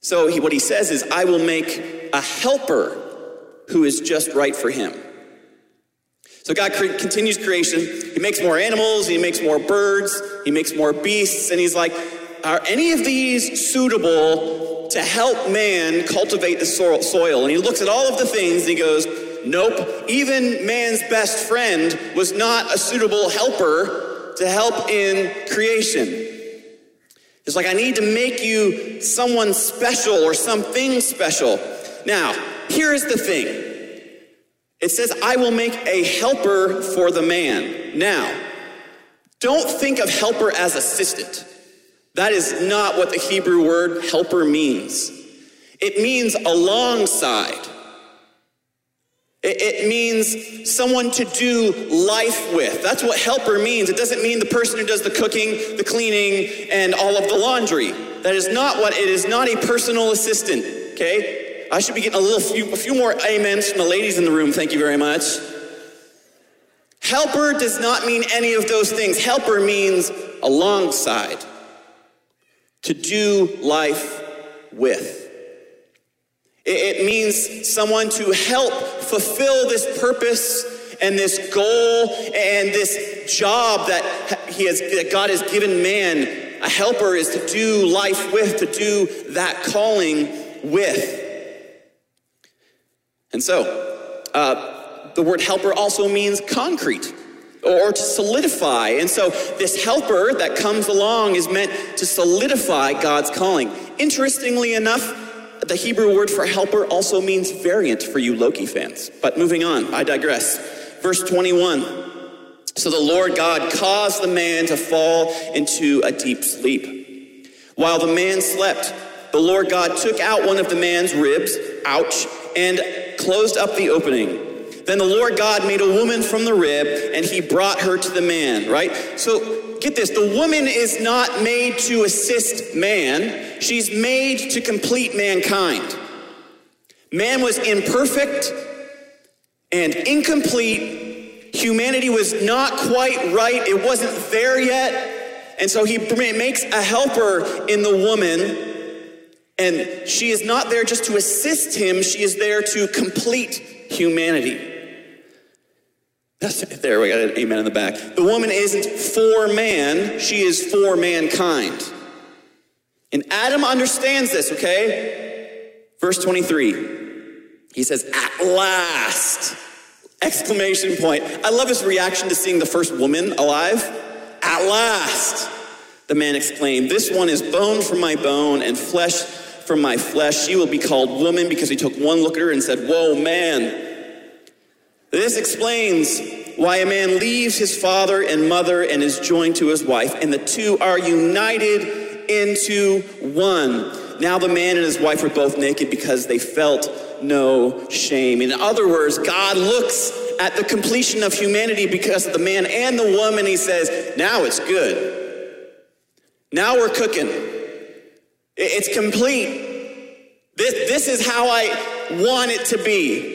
So 0.00 0.28
he, 0.28 0.38
what 0.38 0.52
he 0.52 0.58
says 0.58 0.90
is, 0.90 1.02
I 1.10 1.24
will 1.24 1.44
make 1.44 2.10
a 2.12 2.20
helper 2.20 3.00
who 3.68 3.84
is 3.84 4.00
just 4.00 4.34
right 4.34 4.54
for 4.54 4.70
him. 4.70 4.92
So 6.44 6.52
God 6.52 6.74
cre- 6.74 6.98
continues 6.98 7.38
creation. 7.38 7.80
He 8.12 8.20
makes 8.20 8.42
more 8.42 8.58
animals, 8.58 9.08
he 9.08 9.16
makes 9.16 9.40
more 9.40 9.58
birds, 9.58 10.20
he 10.44 10.50
makes 10.50 10.74
more 10.74 10.92
beasts, 10.92 11.50
and 11.50 11.58
he's 11.58 11.74
like, 11.74 11.92
are 12.44 12.60
any 12.66 12.92
of 12.92 12.98
these 12.98 13.72
suitable 13.72 14.88
to 14.88 15.00
help 15.00 15.50
man 15.50 16.06
cultivate 16.06 16.58
the 16.60 16.66
soil? 16.66 17.42
And 17.42 17.50
he 17.50 17.56
looks 17.56 17.80
at 17.80 17.88
all 17.88 18.12
of 18.12 18.18
the 18.18 18.26
things 18.26 18.62
and 18.62 18.70
he 18.70 18.74
goes, 18.74 19.06
Nope. 19.46 20.04
Even 20.08 20.66
man's 20.66 21.00
best 21.10 21.48
friend 21.48 21.98
was 22.14 22.32
not 22.32 22.74
a 22.74 22.78
suitable 22.78 23.28
helper 23.28 24.34
to 24.36 24.48
help 24.48 24.88
in 24.88 25.48
creation. 25.48 26.08
It's 27.46 27.56
like, 27.56 27.66
I 27.66 27.74
need 27.74 27.96
to 27.96 28.02
make 28.02 28.42
you 28.42 29.00
someone 29.00 29.52
special 29.52 30.14
or 30.14 30.34
something 30.34 31.00
special. 31.00 31.58
Now, 32.06 32.34
here's 32.68 33.04
the 33.04 33.18
thing 33.18 33.46
it 34.80 34.90
says, 34.90 35.12
I 35.22 35.36
will 35.36 35.50
make 35.50 35.74
a 35.86 36.04
helper 36.04 36.82
for 36.82 37.10
the 37.10 37.22
man. 37.22 37.98
Now, 37.98 38.38
don't 39.40 39.68
think 39.68 39.98
of 39.98 40.10
helper 40.10 40.54
as 40.54 40.74
assistant. 40.74 41.46
That 42.14 42.32
is 42.32 42.62
not 42.68 42.96
what 42.96 43.10
the 43.10 43.18
Hebrew 43.18 43.66
word 43.66 44.04
helper 44.04 44.44
means. 44.44 45.10
It 45.80 46.02
means 46.02 46.34
alongside. 46.34 47.66
It 49.46 49.86
means 49.86 50.72
someone 50.72 51.10
to 51.12 51.26
do 51.26 51.72
life 51.90 52.54
with. 52.54 52.82
That's 52.82 53.02
what 53.02 53.18
helper 53.20 53.58
means. 53.58 53.90
It 53.90 53.96
doesn't 53.98 54.22
mean 54.22 54.38
the 54.38 54.46
person 54.46 54.78
who 54.78 54.86
does 54.86 55.02
the 55.02 55.10
cooking, 55.10 55.76
the 55.76 55.84
cleaning, 55.84 56.70
and 56.70 56.94
all 56.94 57.14
of 57.18 57.28
the 57.28 57.36
laundry. 57.36 57.92
That 58.22 58.34
is 58.34 58.48
not 58.48 58.78
what 58.78 58.94
it 58.94 59.06
is. 59.06 59.28
Not 59.28 59.48
a 59.48 59.56
personal 59.66 60.12
assistant. 60.12 60.64
Okay, 60.94 61.68
I 61.70 61.80
should 61.80 61.94
be 61.94 62.00
getting 62.00 62.18
a 62.18 62.22
little 62.22 62.40
few, 62.40 62.72
a 62.72 62.76
few 62.76 62.94
more 62.94 63.12
amens 63.12 63.68
from 63.68 63.78
the 63.78 63.86
ladies 63.86 64.16
in 64.16 64.24
the 64.24 64.30
room. 64.30 64.50
Thank 64.50 64.72
you 64.72 64.78
very 64.78 64.96
much. 64.96 65.24
Helper 67.02 67.52
does 67.52 67.78
not 67.78 68.06
mean 68.06 68.22
any 68.32 68.54
of 68.54 68.66
those 68.66 68.90
things. 68.90 69.22
Helper 69.22 69.60
means 69.60 70.10
alongside, 70.42 71.44
to 72.80 72.94
do 72.94 73.58
life 73.60 74.22
with. 74.72 75.23
It 76.64 77.04
means 77.04 77.68
someone 77.70 78.08
to 78.10 78.32
help 78.32 78.72
fulfill 78.72 79.68
this 79.68 79.98
purpose 80.00 80.96
and 81.02 81.18
this 81.18 81.52
goal 81.52 82.08
and 82.34 82.70
this 82.70 83.36
job 83.36 83.86
that 83.88 84.48
he 84.48 84.66
has 84.66 84.80
that 84.80 85.10
God 85.12 85.28
has 85.28 85.42
given 85.42 85.82
man. 85.82 86.62
A 86.62 86.68
helper 86.68 87.14
is 87.14 87.28
to 87.30 87.46
do 87.46 87.86
life 87.86 88.32
with, 88.32 88.56
to 88.58 88.66
do 88.66 89.06
that 89.34 89.62
calling 89.64 90.28
with. 90.62 91.20
And 93.34 93.42
so, 93.42 94.24
uh, 94.32 95.10
the 95.14 95.22
word 95.22 95.42
helper 95.42 95.74
also 95.74 96.08
means 96.08 96.40
concrete. 96.40 97.12
or 97.64 97.92
to 97.92 98.02
solidify. 98.02 98.90
And 98.90 99.08
so 99.08 99.30
this 99.58 99.82
helper 99.82 100.34
that 100.34 100.54
comes 100.54 100.86
along 100.88 101.34
is 101.34 101.48
meant 101.48 101.72
to 101.96 102.04
solidify 102.04 103.00
God's 103.00 103.30
calling. 103.30 103.70
Interestingly 103.96 104.74
enough, 104.74 105.23
the 105.68 105.76
Hebrew 105.76 106.14
word 106.14 106.30
for 106.30 106.46
helper 106.46 106.84
also 106.86 107.20
means 107.20 107.50
variant 107.50 108.02
for 108.02 108.18
you 108.18 108.36
Loki 108.36 108.66
fans. 108.66 109.10
But 109.22 109.38
moving 109.38 109.64
on, 109.64 109.92
I 109.94 110.04
digress. 110.04 111.00
Verse 111.00 111.22
21. 111.22 111.82
So 112.76 112.90
the 112.90 113.00
Lord 113.00 113.36
God 113.36 113.72
caused 113.72 114.22
the 114.22 114.28
man 114.28 114.66
to 114.66 114.76
fall 114.76 115.32
into 115.54 116.00
a 116.04 116.10
deep 116.10 116.42
sleep. 116.42 117.48
While 117.76 117.98
the 117.98 118.12
man 118.12 118.40
slept, 118.40 118.92
the 119.32 119.38
Lord 119.40 119.70
God 119.70 119.96
took 119.96 120.20
out 120.20 120.46
one 120.46 120.58
of 120.58 120.68
the 120.68 120.76
man's 120.76 121.14
ribs, 121.14 121.56
ouch, 121.86 122.26
and 122.56 122.80
closed 123.18 123.56
up 123.56 123.76
the 123.76 123.90
opening. 123.90 124.54
Then 124.86 124.98
the 124.98 125.04
Lord 125.04 125.36
God 125.36 125.66
made 125.66 125.80
a 125.80 125.88
woman 125.88 126.22
from 126.22 126.44
the 126.44 126.54
rib, 126.54 126.86
and 127.14 127.24
he 127.24 127.40
brought 127.40 127.80
her 127.80 127.96
to 127.96 128.08
the 128.10 128.20
man, 128.20 128.70
right? 128.70 128.92
So 129.18 129.73
get 129.84 129.94
this 129.94 130.10
the 130.10 130.34
woman 130.34 130.66
is 130.66 130.98
not 131.00 131.42
made 131.42 131.78
to 131.78 132.04
assist 132.04 132.74
man, 132.74 133.60
she's 133.60 133.90
made 133.90 134.50
to 134.50 134.60
complete 134.62 135.14
mankind. 135.14 135.96
Man 137.12 137.42
was 137.42 137.58
imperfect 137.58 138.50
and 139.70 139.94
incomplete. 139.94 141.54
Humanity 141.54 142.08
was 142.08 142.42
not 142.42 142.72
quite 142.78 143.32
right, 143.34 143.62
it 143.68 143.84
wasn't 143.84 144.16
there 144.32 144.58
yet. 144.58 145.56
And 145.60 145.70
so 145.70 145.84
he 145.84 145.98
makes 145.98 146.64
a 146.64 146.82
helper 146.82 147.66
in 147.68 147.82
the 147.82 147.96
woman. 147.96 148.72
And 149.56 150.08
she 150.08 150.30
is 150.30 150.44
not 150.44 150.70
there 150.70 150.82
just 150.82 151.04
to 151.04 151.16
assist 151.16 151.76
him, 151.76 152.02
she 152.02 152.22
is 152.22 152.36
there 152.36 152.62
to 152.62 152.88
complete 152.88 153.54
humanity. 153.90 154.73
There, 156.52 157.00
we 157.00 157.08
got 157.08 157.20
an 157.20 157.38
amen 157.38 157.58
in 157.58 157.64
the 157.64 157.70
back. 157.70 157.94
The 158.14 158.22
woman 158.22 158.50
isn't 158.50 158.84
for 158.84 159.52
man, 159.52 160.18
she 160.18 160.42
is 160.42 160.70
for 160.70 160.96
mankind. 160.96 161.92
And 163.12 163.24
Adam 163.30 163.64
understands 163.64 164.32
this, 164.32 164.52
okay? 164.52 165.72
Verse 166.00 166.22
23. 166.22 167.04
He 167.74 167.82
says, 167.82 168.04
At 168.12 168.46
last! 168.46 169.56
Exclamation 170.20 170.96
point. 170.96 171.22
I 171.44 171.50
love 171.50 171.68
his 171.68 171.84
reaction 171.84 172.28
to 172.28 172.34
seeing 172.34 172.58
the 172.58 172.66
first 172.66 172.92
woman 172.94 173.32
alive. 173.32 173.82
At 174.42 174.66
last! 174.68 175.50
The 176.08 176.14
man 176.14 176.34
exclaimed, 176.34 176.90
This 176.90 177.10
one 177.10 177.28
is 177.28 177.40
bone 177.40 177.82
from 177.82 178.00
my 178.00 178.16
bone 178.16 178.62
and 178.62 178.76
flesh 178.76 179.22
from 179.22 179.80
my 179.80 179.96
flesh. 179.96 180.46
She 180.46 180.56
will 180.56 180.66
be 180.66 180.78
called 180.78 181.08
woman 181.22 181.48
because 181.48 181.68
he 181.68 181.76
took 181.76 181.94
one 181.94 182.22
look 182.22 182.36
at 182.36 182.42
her 182.42 182.50
and 182.50 182.62
said, 182.62 182.88
Whoa, 182.88 183.14
man. 183.14 183.83
This 185.14 185.36
explains 185.36 186.20
why 186.56 186.78
a 186.78 186.86
man 186.86 187.20
leaves 187.20 187.56
his 187.56 187.80
father 187.80 188.24
and 188.24 188.48
mother 188.48 188.82
and 188.82 189.00
is 189.00 189.20
joined 189.20 189.54
to 189.56 189.68
his 189.68 189.84
wife, 189.84 190.12
and 190.20 190.32
the 190.32 190.38
two 190.38 190.76
are 190.80 190.98
united 190.98 192.28
into 192.28 193.02
one. 193.20 193.92
Now 194.20 194.40
the 194.40 194.48
man 194.48 194.76
and 194.76 194.84
his 194.84 194.98
wife 194.98 195.22
were 195.22 195.28
both 195.28 195.56
naked 195.56 195.88
because 195.88 196.26
they 196.26 196.40
felt 196.40 196.90
no 197.22 197.88
shame. 197.90 198.42
In 198.42 198.50
other 198.50 198.88
words, 198.88 199.18
God 199.18 199.56
looks 199.56 200.10
at 200.40 200.56
the 200.56 200.64
completion 200.64 201.22
of 201.22 201.32
humanity 201.32 201.86
because 201.86 202.26
of 202.26 202.32
the 202.32 202.40
man 202.40 202.66
and 202.66 202.98
the 202.98 203.16
woman. 203.16 203.46
He 203.46 203.56
says, 203.56 204.16
Now 204.16 204.42
it's 204.42 204.58
good. 204.58 205.76
Now 206.52 206.74
we're 206.74 206.92
cooking. 206.92 207.28
It's 208.56 208.92
complete. 208.92 210.50
This, 210.56 210.74
this 210.90 211.06
is 211.06 211.24
how 211.24 211.48
I 211.48 211.68
want 212.20 212.50
it 212.50 212.64
to 212.66 212.82
be. 212.82 213.33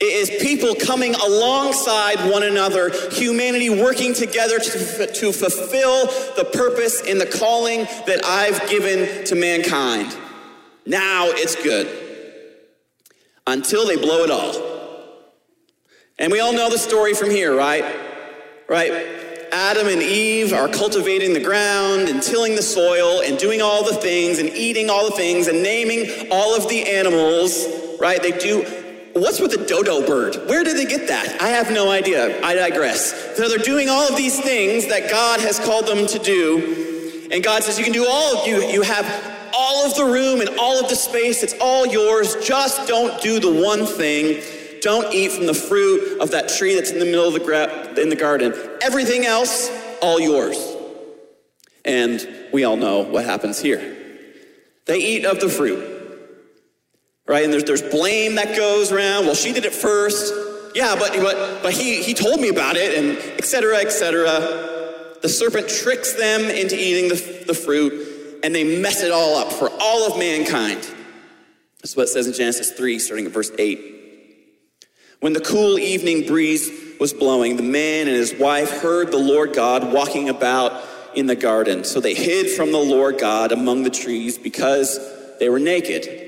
It 0.00 0.04
is 0.04 0.30
people 0.42 0.76
coming 0.76 1.14
alongside 1.16 2.30
one 2.30 2.44
another, 2.44 2.90
humanity 3.10 3.68
working 3.68 4.14
together 4.14 4.60
to, 4.60 5.06
to 5.06 5.32
fulfill 5.32 6.06
the 6.36 6.48
purpose 6.52 7.02
and 7.04 7.20
the 7.20 7.26
calling 7.26 7.84
that 8.06 8.20
I've 8.24 8.68
given 8.70 9.24
to 9.24 9.34
mankind. 9.34 10.16
Now 10.86 11.26
it's 11.26 11.60
good. 11.62 11.88
Until 13.46 13.86
they 13.86 13.96
blow 13.96 14.22
it 14.22 14.30
all. 14.30 14.68
And 16.18 16.30
we 16.30 16.38
all 16.38 16.52
know 16.52 16.70
the 16.70 16.78
story 16.78 17.14
from 17.14 17.30
here, 17.30 17.56
right? 17.56 17.84
Right? 18.68 18.92
Adam 19.50 19.88
and 19.88 20.02
Eve 20.02 20.52
are 20.52 20.68
cultivating 20.68 21.32
the 21.32 21.40
ground 21.40 22.08
and 22.08 22.22
tilling 22.22 22.54
the 22.54 22.62
soil 22.62 23.20
and 23.22 23.36
doing 23.38 23.62
all 23.62 23.84
the 23.84 23.94
things 23.94 24.38
and 24.38 24.48
eating 24.50 24.90
all 24.90 25.06
the 25.06 25.16
things 25.16 25.48
and 25.48 25.62
naming 25.62 26.30
all 26.30 26.54
of 26.54 26.68
the 26.68 26.86
animals, 26.86 27.66
right? 27.98 28.22
They 28.22 28.32
do 28.32 28.64
What's 29.20 29.40
with 29.40 29.50
the 29.50 29.64
dodo 29.64 30.06
bird? 30.06 30.36
Where 30.48 30.62
did 30.62 30.76
they 30.76 30.84
get 30.84 31.08
that? 31.08 31.42
I 31.42 31.48
have 31.48 31.70
no 31.70 31.90
idea. 31.90 32.40
I 32.42 32.54
digress. 32.54 33.36
So 33.36 33.48
they're 33.48 33.58
doing 33.58 33.88
all 33.88 34.08
of 34.08 34.16
these 34.16 34.40
things 34.40 34.86
that 34.88 35.10
God 35.10 35.40
has 35.40 35.58
called 35.58 35.86
them 35.86 36.06
to 36.06 36.18
do. 36.18 37.28
And 37.30 37.42
God 37.42 37.62
says, 37.62 37.78
You 37.78 37.84
can 37.84 37.92
do 37.92 38.06
all, 38.08 38.38
of 38.38 38.46
you, 38.46 38.62
you 38.62 38.82
have 38.82 39.06
all 39.52 39.84
of 39.84 39.96
the 39.96 40.04
room 40.04 40.40
and 40.40 40.58
all 40.58 40.78
of 40.82 40.88
the 40.88 40.96
space. 40.96 41.42
It's 41.42 41.54
all 41.60 41.86
yours. 41.86 42.36
Just 42.36 42.86
don't 42.86 43.20
do 43.20 43.40
the 43.40 43.62
one 43.62 43.86
thing. 43.86 44.42
Don't 44.80 45.12
eat 45.12 45.32
from 45.32 45.46
the 45.46 45.54
fruit 45.54 46.20
of 46.20 46.30
that 46.30 46.48
tree 46.48 46.74
that's 46.74 46.90
in 46.90 46.98
the 46.98 47.04
middle 47.04 47.26
of 47.26 47.34
the 47.34 47.40
gra- 47.40 48.00
in 48.00 48.10
the 48.10 48.16
garden. 48.16 48.54
Everything 48.80 49.26
else, 49.26 49.70
all 50.00 50.20
yours. 50.20 50.76
And 51.84 52.26
we 52.52 52.64
all 52.64 52.76
know 52.76 53.00
what 53.00 53.24
happens 53.24 53.60
here. 53.60 53.96
They 54.86 54.98
eat 54.98 55.24
of 55.24 55.40
the 55.40 55.48
fruit 55.48 55.97
right? 57.28 57.44
And 57.44 57.52
there's, 57.52 57.64
there's 57.64 57.82
blame 57.82 58.36
that 58.36 58.56
goes 58.56 58.90
around. 58.90 59.26
Well, 59.26 59.34
she 59.34 59.52
did 59.52 59.64
it 59.64 59.74
first. 59.74 60.32
Yeah, 60.74 60.96
but, 60.98 61.12
but, 61.12 61.62
but 61.62 61.72
he, 61.72 62.02
he 62.02 62.14
told 62.14 62.40
me 62.40 62.48
about 62.48 62.76
it, 62.76 62.98
and 62.98 63.18
etc. 63.38 63.42
cetera, 63.42 63.76
et 63.78 63.90
cetera. 63.90 65.14
The 65.20 65.28
serpent 65.28 65.68
tricks 65.68 66.14
them 66.14 66.42
into 66.42 66.76
eating 66.76 67.08
the, 67.08 67.44
the 67.46 67.54
fruit, 67.54 68.40
and 68.42 68.54
they 68.54 68.80
mess 68.80 69.02
it 69.02 69.10
all 69.10 69.36
up 69.36 69.52
for 69.52 69.70
all 69.80 70.10
of 70.10 70.18
mankind. 70.18 70.88
That's 71.80 71.96
what 71.96 72.04
it 72.04 72.08
says 72.08 72.26
in 72.26 72.32
Genesis 72.32 72.72
3, 72.72 72.98
starting 72.98 73.26
at 73.26 73.32
verse 73.32 73.50
8. 73.58 73.96
When 75.20 75.32
the 75.32 75.40
cool 75.40 75.78
evening 75.78 76.26
breeze 76.26 76.70
was 77.00 77.12
blowing, 77.12 77.56
the 77.56 77.62
man 77.62 78.06
and 78.06 78.16
his 78.16 78.34
wife 78.34 78.80
heard 78.80 79.10
the 79.10 79.18
Lord 79.18 79.52
God 79.52 79.92
walking 79.92 80.28
about 80.28 80.84
in 81.14 81.26
the 81.26 81.34
garden. 81.34 81.82
So 81.82 82.00
they 82.00 82.14
hid 82.14 82.50
from 82.50 82.70
the 82.70 82.78
Lord 82.78 83.18
God 83.18 83.50
among 83.50 83.82
the 83.82 83.90
trees 83.90 84.38
because 84.38 85.00
they 85.40 85.48
were 85.48 85.58
naked. 85.58 86.27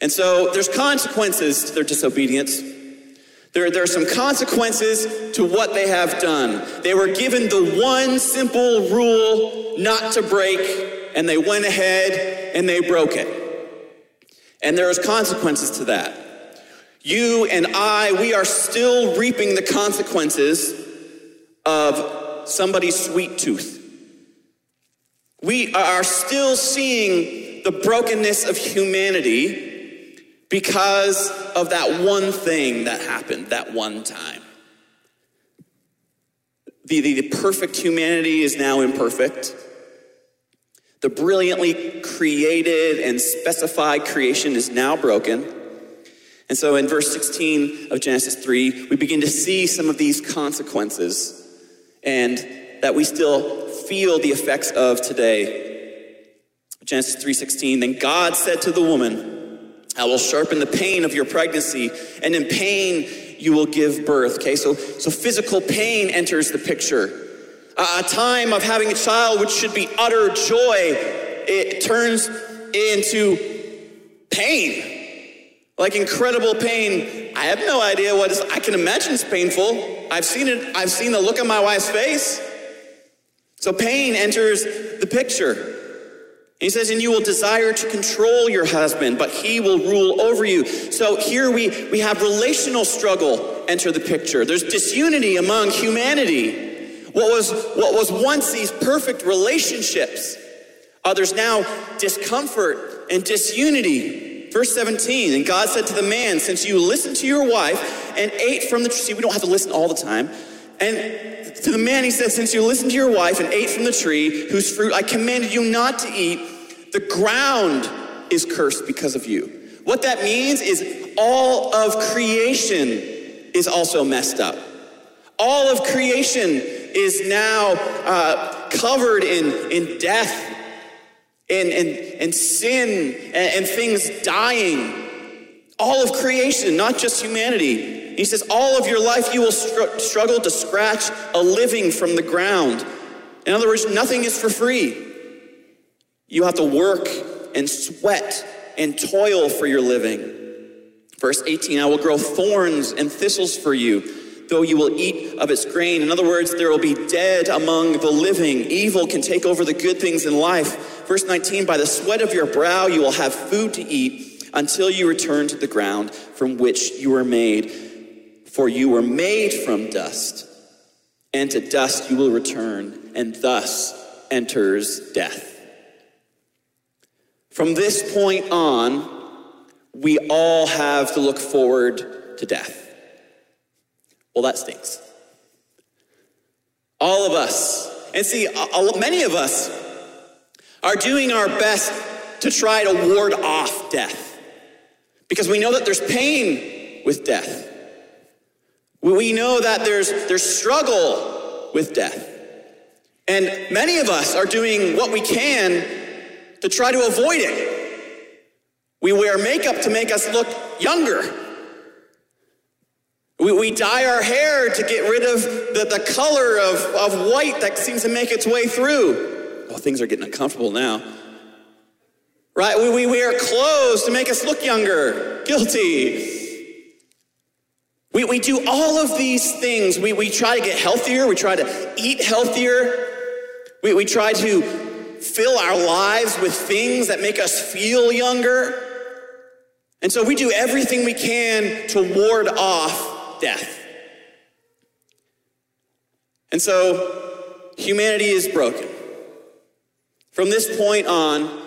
And 0.00 0.12
so 0.12 0.50
there's 0.52 0.68
consequences 0.68 1.64
to 1.64 1.74
their 1.74 1.84
disobedience. 1.84 2.60
There, 3.52 3.70
there 3.70 3.82
are 3.82 3.86
some 3.86 4.06
consequences 4.06 5.34
to 5.36 5.44
what 5.44 5.72
they 5.72 5.88
have 5.88 6.20
done. 6.20 6.62
They 6.82 6.94
were 6.94 7.08
given 7.08 7.44
the 7.44 7.80
one 7.82 8.18
simple 8.18 8.90
rule 8.90 9.76
not 9.78 10.12
to 10.12 10.22
break, 10.22 10.60
and 11.14 11.28
they 11.28 11.38
went 11.38 11.64
ahead 11.64 12.54
and 12.54 12.68
they 12.68 12.80
broke 12.80 13.16
it. 13.16 13.44
And 14.62 14.76
there's 14.76 14.98
consequences 14.98 15.78
to 15.78 15.86
that. 15.86 16.62
You 17.00 17.46
and 17.46 17.68
I, 17.68 18.12
we 18.12 18.34
are 18.34 18.44
still 18.44 19.16
reaping 19.16 19.54
the 19.54 19.62
consequences 19.62 20.74
of 21.64 22.48
somebody's 22.48 22.98
sweet 22.98 23.38
tooth. 23.38 23.72
We 25.42 25.72
are 25.74 26.02
still 26.02 26.56
seeing 26.56 27.62
the 27.62 27.70
brokenness 27.70 28.48
of 28.48 28.56
humanity 28.56 29.65
because 30.48 31.30
of 31.54 31.70
that 31.70 32.02
one 32.04 32.32
thing 32.32 32.84
that 32.84 33.00
happened 33.00 33.48
that 33.48 33.72
one 33.72 34.04
time. 34.04 34.42
The, 36.84 37.00
the, 37.00 37.20
the, 37.20 37.28
perfect 37.30 37.76
humanity 37.76 38.42
is 38.42 38.56
now 38.56 38.80
imperfect. 38.80 39.56
The 41.00 41.08
brilliantly 41.08 42.00
created 42.00 43.00
and 43.00 43.20
specified 43.20 44.04
creation 44.04 44.52
is 44.52 44.70
now 44.70 44.96
broken. 44.96 45.52
And 46.48 46.56
so 46.56 46.76
in 46.76 46.86
verse 46.86 47.12
16 47.12 47.88
of 47.90 48.00
Genesis 48.00 48.36
3, 48.36 48.86
we 48.88 48.96
begin 48.96 49.20
to 49.22 49.26
see 49.26 49.66
some 49.66 49.88
of 49.88 49.98
these 49.98 50.20
consequences 50.20 51.42
and 52.04 52.38
that 52.82 52.94
we 52.94 53.02
still 53.02 53.66
feel 53.68 54.20
the 54.20 54.28
effects 54.28 54.70
of 54.70 55.02
today. 55.02 55.64
Genesis 56.84 57.16
3:16 57.16 57.80
then 57.80 57.98
God 57.98 58.36
said 58.36 58.62
to 58.62 58.70
the 58.70 58.80
woman 58.80 59.35
I 59.98 60.04
will 60.04 60.18
sharpen 60.18 60.58
the 60.58 60.66
pain 60.66 61.04
of 61.04 61.14
your 61.14 61.24
pregnancy, 61.24 61.90
and 62.22 62.34
in 62.34 62.44
pain 62.46 63.08
you 63.38 63.52
will 63.52 63.66
give 63.66 64.06
birth. 64.06 64.36
Okay, 64.36 64.56
so, 64.56 64.74
so 64.74 65.10
physical 65.10 65.60
pain 65.60 66.10
enters 66.10 66.50
the 66.50 66.58
picture. 66.58 67.28
a 67.76 68.02
time 68.02 68.52
of 68.52 68.62
having 68.62 68.90
a 68.90 68.94
child, 68.94 69.40
which 69.40 69.50
should 69.50 69.74
be 69.74 69.88
utter 69.98 70.28
joy, 70.30 70.94
it 71.48 71.82
turns 71.82 72.28
into 72.74 73.36
pain. 74.30 74.92
Like 75.78 75.94
incredible 75.94 76.54
pain. 76.54 77.34
I 77.36 77.46
have 77.46 77.58
no 77.58 77.82
idea 77.82 78.16
what 78.16 78.30
is, 78.30 78.40
I 78.40 78.60
can 78.60 78.72
imagine 78.72 79.12
it's 79.12 79.24
painful. 79.24 80.06
I've 80.10 80.24
seen 80.24 80.48
it, 80.48 80.74
I've 80.74 80.90
seen 80.90 81.12
the 81.12 81.20
look 81.20 81.38
on 81.38 81.46
my 81.46 81.60
wife's 81.60 81.90
face. 81.90 82.40
So 83.56 83.72
pain 83.72 84.14
enters 84.14 84.64
the 85.00 85.06
picture. 85.06 85.75
He 86.60 86.70
says, 86.70 86.88
and 86.88 87.02
you 87.02 87.10
will 87.10 87.20
desire 87.20 87.72
to 87.74 87.90
control 87.90 88.48
your 88.48 88.64
husband, 88.64 89.18
but 89.18 89.30
he 89.30 89.60
will 89.60 89.78
rule 89.78 90.22
over 90.22 90.44
you. 90.44 90.64
So 90.90 91.16
here 91.16 91.50
we, 91.50 91.90
we 91.90 92.00
have 92.00 92.22
relational 92.22 92.86
struggle 92.86 93.64
enter 93.68 93.92
the 93.92 94.00
picture. 94.00 94.44
There's 94.44 94.62
disunity 94.62 95.36
among 95.36 95.70
humanity. 95.70 97.02
What 97.12 97.30
was, 97.30 97.50
what 97.50 97.92
was 97.92 98.10
once 98.10 98.52
these 98.52 98.70
perfect 98.70 99.22
relationships, 99.22 100.36
uh, 101.04 101.12
there's 101.12 101.34
now 101.34 101.64
discomfort 101.98 103.06
and 103.10 103.22
disunity. 103.22 104.50
Verse 104.50 104.74
17, 104.74 105.34
and 105.34 105.44
God 105.44 105.68
said 105.68 105.86
to 105.88 105.94
the 105.94 106.02
man, 106.02 106.40
Since 106.40 106.64
you 106.64 106.80
listened 106.80 107.16
to 107.16 107.26
your 107.26 107.50
wife 107.50 108.16
and 108.16 108.32
ate 108.32 108.64
from 108.64 108.82
the 108.82 108.88
tree, 108.88 108.98
see, 108.98 109.14
we 109.14 109.20
don't 109.20 109.32
have 109.32 109.42
to 109.42 109.50
listen 109.50 109.72
all 109.72 109.88
the 109.88 109.94
time. 109.94 110.30
And 110.80 111.54
to 111.56 111.70
the 111.70 111.78
man, 111.78 112.04
he 112.04 112.10
said, 112.10 112.32
Since 112.32 112.52
you 112.52 112.62
listened 112.62 112.90
to 112.90 112.96
your 112.96 113.10
wife 113.10 113.40
and 113.40 113.52
ate 113.52 113.70
from 113.70 113.84
the 113.84 113.92
tree 113.92 114.48
whose 114.50 114.74
fruit 114.74 114.92
I 114.92 115.02
commanded 115.02 115.52
you 115.52 115.70
not 115.70 115.98
to 116.00 116.08
eat, 116.08 116.92
the 116.92 117.00
ground 117.00 117.90
is 118.30 118.44
cursed 118.44 118.86
because 118.86 119.14
of 119.14 119.26
you. 119.26 119.68
What 119.84 120.02
that 120.02 120.22
means 120.22 120.60
is 120.60 121.14
all 121.16 121.74
of 121.74 121.96
creation 122.12 122.88
is 123.54 123.68
also 123.68 124.04
messed 124.04 124.40
up. 124.40 124.56
All 125.38 125.68
of 125.68 125.82
creation 125.84 126.50
is 126.50 127.28
now 127.28 127.74
uh, 128.04 128.68
covered 128.70 129.22
in, 129.22 129.70
in 129.70 129.98
death 129.98 130.54
and, 131.48 131.68
and, 131.68 131.88
and 132.20 132.34
sin 132.34 133.14
and, 133.26 133.36
and 133.36 133.66
things 133.66 134.22
dying. 134.22 135.08
All 135.78 136.02
of 136.02 136.12
creation, 136.14 136.76
not 136.76 136.98
just 136.98 137.22
humanity. 137.22 138.05
He 138.16 138.24
says, 138.24 138.42
All 138.50 138.78
of 138.78 138.86
your 138.86 139.02
life 139.02 139.34
you 139.34 139.42
will 139.42 139.52
str- 139.52 139.98
struggle 139.98 140.40
to 140.40 140.50
scratch 140.50 141.10
a 141.34 141.42
living 141.42 141.90
from 141.90 142.16
the 142.16 142.22
ground. 142.22 142.84
In 143.46 143.52
other 143.52 143.68
words, 143.68 143.86
nothing 143.92 144.24
is 144.24 144.40
for 144.40 144.48
free. 144.48 144.96
You 146.26 146.44
have 146.44 146.54
to 146.54 146.64
work 146.64 147.08
and 147.54 147.68
sweat 147.68 148.44
and 148.76 148.98
toil 148.98 149.48
for 149.48 149.66
your 149.66 149.80
living. 149.80 150.32
Verse 151.20 151.42
18 151.46 151.78
I 151.80 151.86
will 151.86 151.98
grow 151.98 152.18
thorns 152.18 152.92
and 152.92 153.10
thistles 153.10 153.56
for 153.56 153.72
you, 153.72 154.46
though 154.48 154.62
you 154.62 154.76
will 154.76 154.90
eat 154.98 155.38
of 155.38 155.50
its 155.50 155.64
grain. 155.64 156.02
In 156.02 156.10
other 156.10 156.26
words, 156.26 156.54
there 156.54 156.70
will 156.70 156.78
be 156.78 156.94
dead 157.08 157.48
among 157.48 157.92
the 157.92 158.10
living. 158.10 158.58
Evil 158.70 159.06
can 159.06 159.22
take 159.22 159.46
over 159.46 159.64
the 159.64 159.72
good 159.72 160.00
things 160.00 160.26
in 160.26 160.36
life. 160.36 161.06
Verse 161.06 161.24
19 161.24 161.66
By 161.66 161.76
the 161.76 161.86
sweat 161.86 162.22
of 162.22 162.34
your 162.34 162.46
brow 162.46 162.86
you 162.86 163.00
will 163.00 163.12
have 163.12 163.34
food 163.34 163.74
to 163.74 163.82
eat 163.82 164.50
until 164.52 164.90
you 164.90 165.08
return 165.08 165.46
to 165.48 165.56
the 165.56 165.66
ground 165.66 166.14
from 166.14 166.56
which 166.56 166.92
you 166.92 167.10
were 167.10 167.24
made. 167.24 167.85
For 168.56 168.70
you 168.70 168.88
were 168.88 169.02
made 169.02 169.52
from 169.52 169.90
dust, 169.90 170.46
and 171.34 171.50
to 171.50 171.60
dust 171.60 172.10
you 172.10 172.16
will 172.16 172.30
return, 172.30 173.12
and 173.14 173.34
thus 173.34 173.92
enters 174.30 175.12
death. 175.12 175.60
From 177.50 177.74
this 177.74 178.14
point 178.14 178.50
on, 178.50 179.66
we 179.92 180.16
all 180.30 180.66
have 180.68 181.12
to 181.16 181.20
look 181.20 181.36
forward 181.36 182.38
to 182.38 182.46
death. 182.46 182.94
Well, 184.34 184.44
that 184.44 184.56
stinks. 184.56 185.02
All 186.98 187.26
of 187.26 187.32
us, 187.32 188.10
and 188.14 188.24
see, 188.24 188.48
many 188.98 189.24
of 189.24 189.34
us 189.34 189.68
are 190.82 190.96
doing 190.96 191.30
our 191.30 191.48
best 191.48 191.92
to 192.40 192.50
try 192.50 192.84
to 192.84 193.14
ward 193.14 193.34
off 193.34 193.90
death 193.90 194.40
because 195.28 195.46
we 195.46 195.58
know 195.58 195.74
that 195.74 195.84
there's 195.84 196.00
pain 196.00 197.02
with 197.04 197.22
death. 197.22 197.74
We 199.02 199.32
know 199.32 199.60
that 199.60 199.84
there's, 199.84 200.10
there's 200.26 200.42
struggle 200.42 201.70
with 201.74 201.94
death. 201.94 202.28
And 203.28 203.72
many 203.72 203.98
of 203.98 204.08
us 204.08 204.34
are 204.34 204.46
doing 204.46 204.96
what 204.96 205.12
we 205.12 205.20
can 205.20 205.84
to 206.60 206.68
try 206.68 206.92
to 206.92 207.06
avoid 207.06 207.40
it. 207.40 207.76
We 209.02 209.12
wear 209.12 209.36
makeup 209.38 209.82
to 209.82 209.90
make 209.90 210.10
us 210.10 210.28
look 210.32 210.48
younger. 210.80 211.22
We, 213.38 213.52
we 213.52 213.70
dye 213.70 214.06
our 214.06 214.22
hair 214.22 214.70
to 214.70 214.82
get 214.82 215.08
rid 215.08 215.22
of 215.22 215.42
the, 215.42 215.84
the 215.84 216.12
color 216.14 216.58
of, 216.58 217.12
of 217.12 217.30
white 217.30 217.60
that 217.60 217.78
seems 217.78 218.02
to 218.02 218.08
make 218.08 218.30
its 218.30 218.46
way 218.46 218.66
through. 218.66 219.66
Oh, 219.70 219.76
things 219.76 220.00
are 220.00 220.06
getting 220.06 220.24
uncomfortable 220.24 220.70
now. 220.70 221.02
Right? 222.54 222.78
We, 222.78 222.88
we 222.88 223.06
wear 223.06 223.38
clothes 223.38 224.04
to 224.04 224.10
make 224.10 224.30
us 224.30 224.44
look 224.44 224.64
younger. 224.64 225.44
Guilty. 225.44 226.35
We, 228.16 228.24
we 228.24 228.38
do 228.38 228.66
all 228.66 228.96
of 228.96 229.18
these 229.18 229.60
things. 229.60 229.98
We, 229.98 230.14
we 230.14 230.30
try 230.30 230.58
to 230.58 230.64
get 230.64 230.78
healthier. 230.78 231.26
We 231.26 231.34
try 231.34 231.54
to 231.54 231.94
eat 231.98 232.24
healthier. 232.24 233.10
We, 233.82 233.92
we 233.92 234.06
try 234.06 234.32
to 234.32 234.62
fill 235.20 235.58
our 235.58 235.76
lives 235.76 236.40
with 236.40 236.54
things 236.54 237.08
that 237.08 237.20
make 237.20 237.38
us 237.38 237.60
feel 237.60 238.10
younger. 238.10 238.72
And 240.00 240.10
so 240.10 240.24
we 240.24 240.34
do 240.34 240.50
everything 240.50 241.04
we 241.04 241.12
can 241.12 241.88
to 241.88 242.14
ward 242.14 242.48
off 242.48 243.38
death. 243.42 243.84
And 246.50 246.62
so 246.62 247.60
humanity 247.76 248.30
is 248.30 248.48
broken. 248.48 248.88
From 250.32 250.48
this 250.48 250.74
point 250.78 251.06
on, 251.06 251.64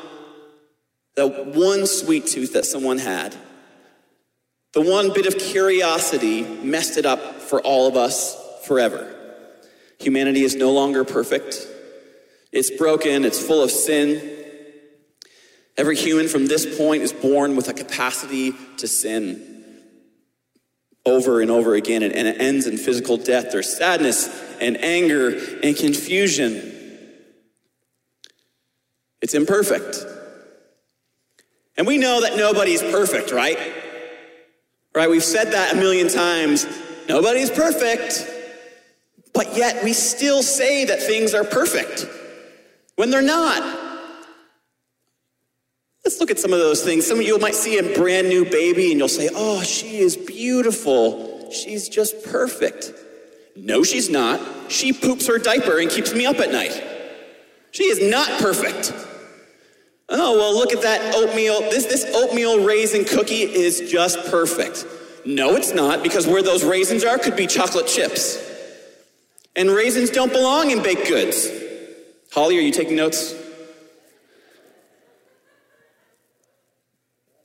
the 1.13 1.27
one 1.27 1.85
sweet 1.85 2.25
tooth 2.25 2.53
that 2.53 2.65
someone 2.65 2.97
had, 2.97 3.35
the 4.79 4.89
one 4.89 5.11
bit 5.11 5.25
of 5.25 5.37
curiosity 5.37 6.41
messed 6.41 6.97
it 6.97 7.05
up 7.05 7.19
for 7.19 7.59
all 7.61 7.89
of 7.89 7.97
us 7.97 8.37
forever. 8.63 9.13
Humanity 9.99 10.43
is 10.43 10.55
no 10.55 10.71
longer 10.71 11.03
perfect. 11.03 11.67
It's 12.53 12.71
broken, 12.71 13.25
it's 13.25 13.45
full 13.45 13.61
of 13.61 13.71
sin. 13.71 14.37
Every 15.75 15.97
human 15.97 16.29
from 16.29 16.47
this 16.47 16.77
point 16.77 17.03
is 17.03 17.11
born 17.11 17.57
with 17.57 17.67
a 17.67 17.73
capacity 17.73 18.53
to 18.77 18.87
sin 18.87 19.81
over 21.05 21.41
and 21.41 21.51
over 21.51 21.75
again, 21.75 22.01
and 22.01 22.13
it 22.13 22.39
ends 22.39 22.65
in 22.65 22.77
physical 22.77 23.17
death. 23.17 23.51
There's 23.51 23.75
sadness 23.75 24.29
and 24.61 24.77
anger 24.77 25.37
and 25.61 25.75
confusion. 25.75 27.19
It's 29.21 29.33
imperfect. 29.33 30.05
And 31.75 31.85
we 31.85 31.97
know 31.97 32.21
that 32.21 32.37
nobody's 32.37 32.81
perfect, 32.81 33.33
right? 33.33 33.57
Right? 34.99 35.09
We've 35.09 35.23
said 35.23 35.53
that 35.53 35.75
a 35.75 35.77
million 35.77 36.09
times. 36.09 36.67
Nobody's 37.07 37.49
perfect. 37.49 38.29
But 39.33 39.55
yet 39.55 39.81
we 39.81 39.93
still 39.93 40.43
say 40.43 40.83
that 40.83 41.01
things 41.01 41.33
are 41.33 41.45
perfect 41.45 42.05
when 42.97 43.09
they're 43.09 43.21
not. 43.21 43.63
Let's 46.03 46.19
look 46.19 46.29
at 46.29 46.37
some 46.37 46.51
of 46.51 46.59
those 46.59 46.83
things. 46.83 47.07
Some 47.07 47.17
of 47.17 47.25
you 47.25 47.39
might 47.39 47.55
see 47.55 47.77
a 47.77 47.95
brand 47.95 48.27
new 48.27 48.43
baby 48.43 48.91
and 48.91 48.99
you'll 48.99 49.07
say, 49.07 49.29
Oh, 49.33 49.63
she 49.63 49.99
is 49.99 50.17
beautiful. 50.17 51.49
She's 51.49 51.87
just 51.87 52.25
perfect. 52.25 52.91
No, 53.55 53.83
she's 53.83 54.09
not. 54.09 54.41
She 54.69 54.91
poops 54.91 55.27
her 55.27 55.37
diaper 55.37 55.79
and 55.79 55.89
keeps 55.89 56.13
me 56.13 56.25
up 56.25 56.39
at 56.39 56.51
night. 56.51 56.83
She 57.71 57.85
is 57.85 58.01
not 58.01 58.27
perfect. 58.41 58.91
Oh, 60.11 60.37
well, 60.37 60.55
look 60.55 60.73
at 60.73 60.81
that 60.81 61.13
oatmeal. 61.15 61.61
This, 61.69 61.85
this 61.85 62.05
oatmeal 62.15 62.65
raisin 62.65 63.05
cookie 63.05 63.43
is 63.43 63.91
just 63.91 64.31
perfect. 64.31 64.85
No, 65.25 65.55
it's 65.55 65.73
not, 65.73 66.01
because 66.01 66.25
where 66.25 66.41
those 66.41 66.63
raisins 66.63 67.03
are 67.03 67.19
could 67.19 67.35
be 67.35 67.45
chocolate 67.45 67.85
chips. 67.85 68.43
And 69.55 69.69
raisins 69.69 70.09
don't 70.09 70.31
belong 70.31 70.71
in 70.71 70.81
baked 70.81 71.07
goods. 71.07 71.47
Holly, 72.31 72.57
are 72.57 72.61
you 72.61 72.71
taking 72.71 72.95
notes? 72.95 73.35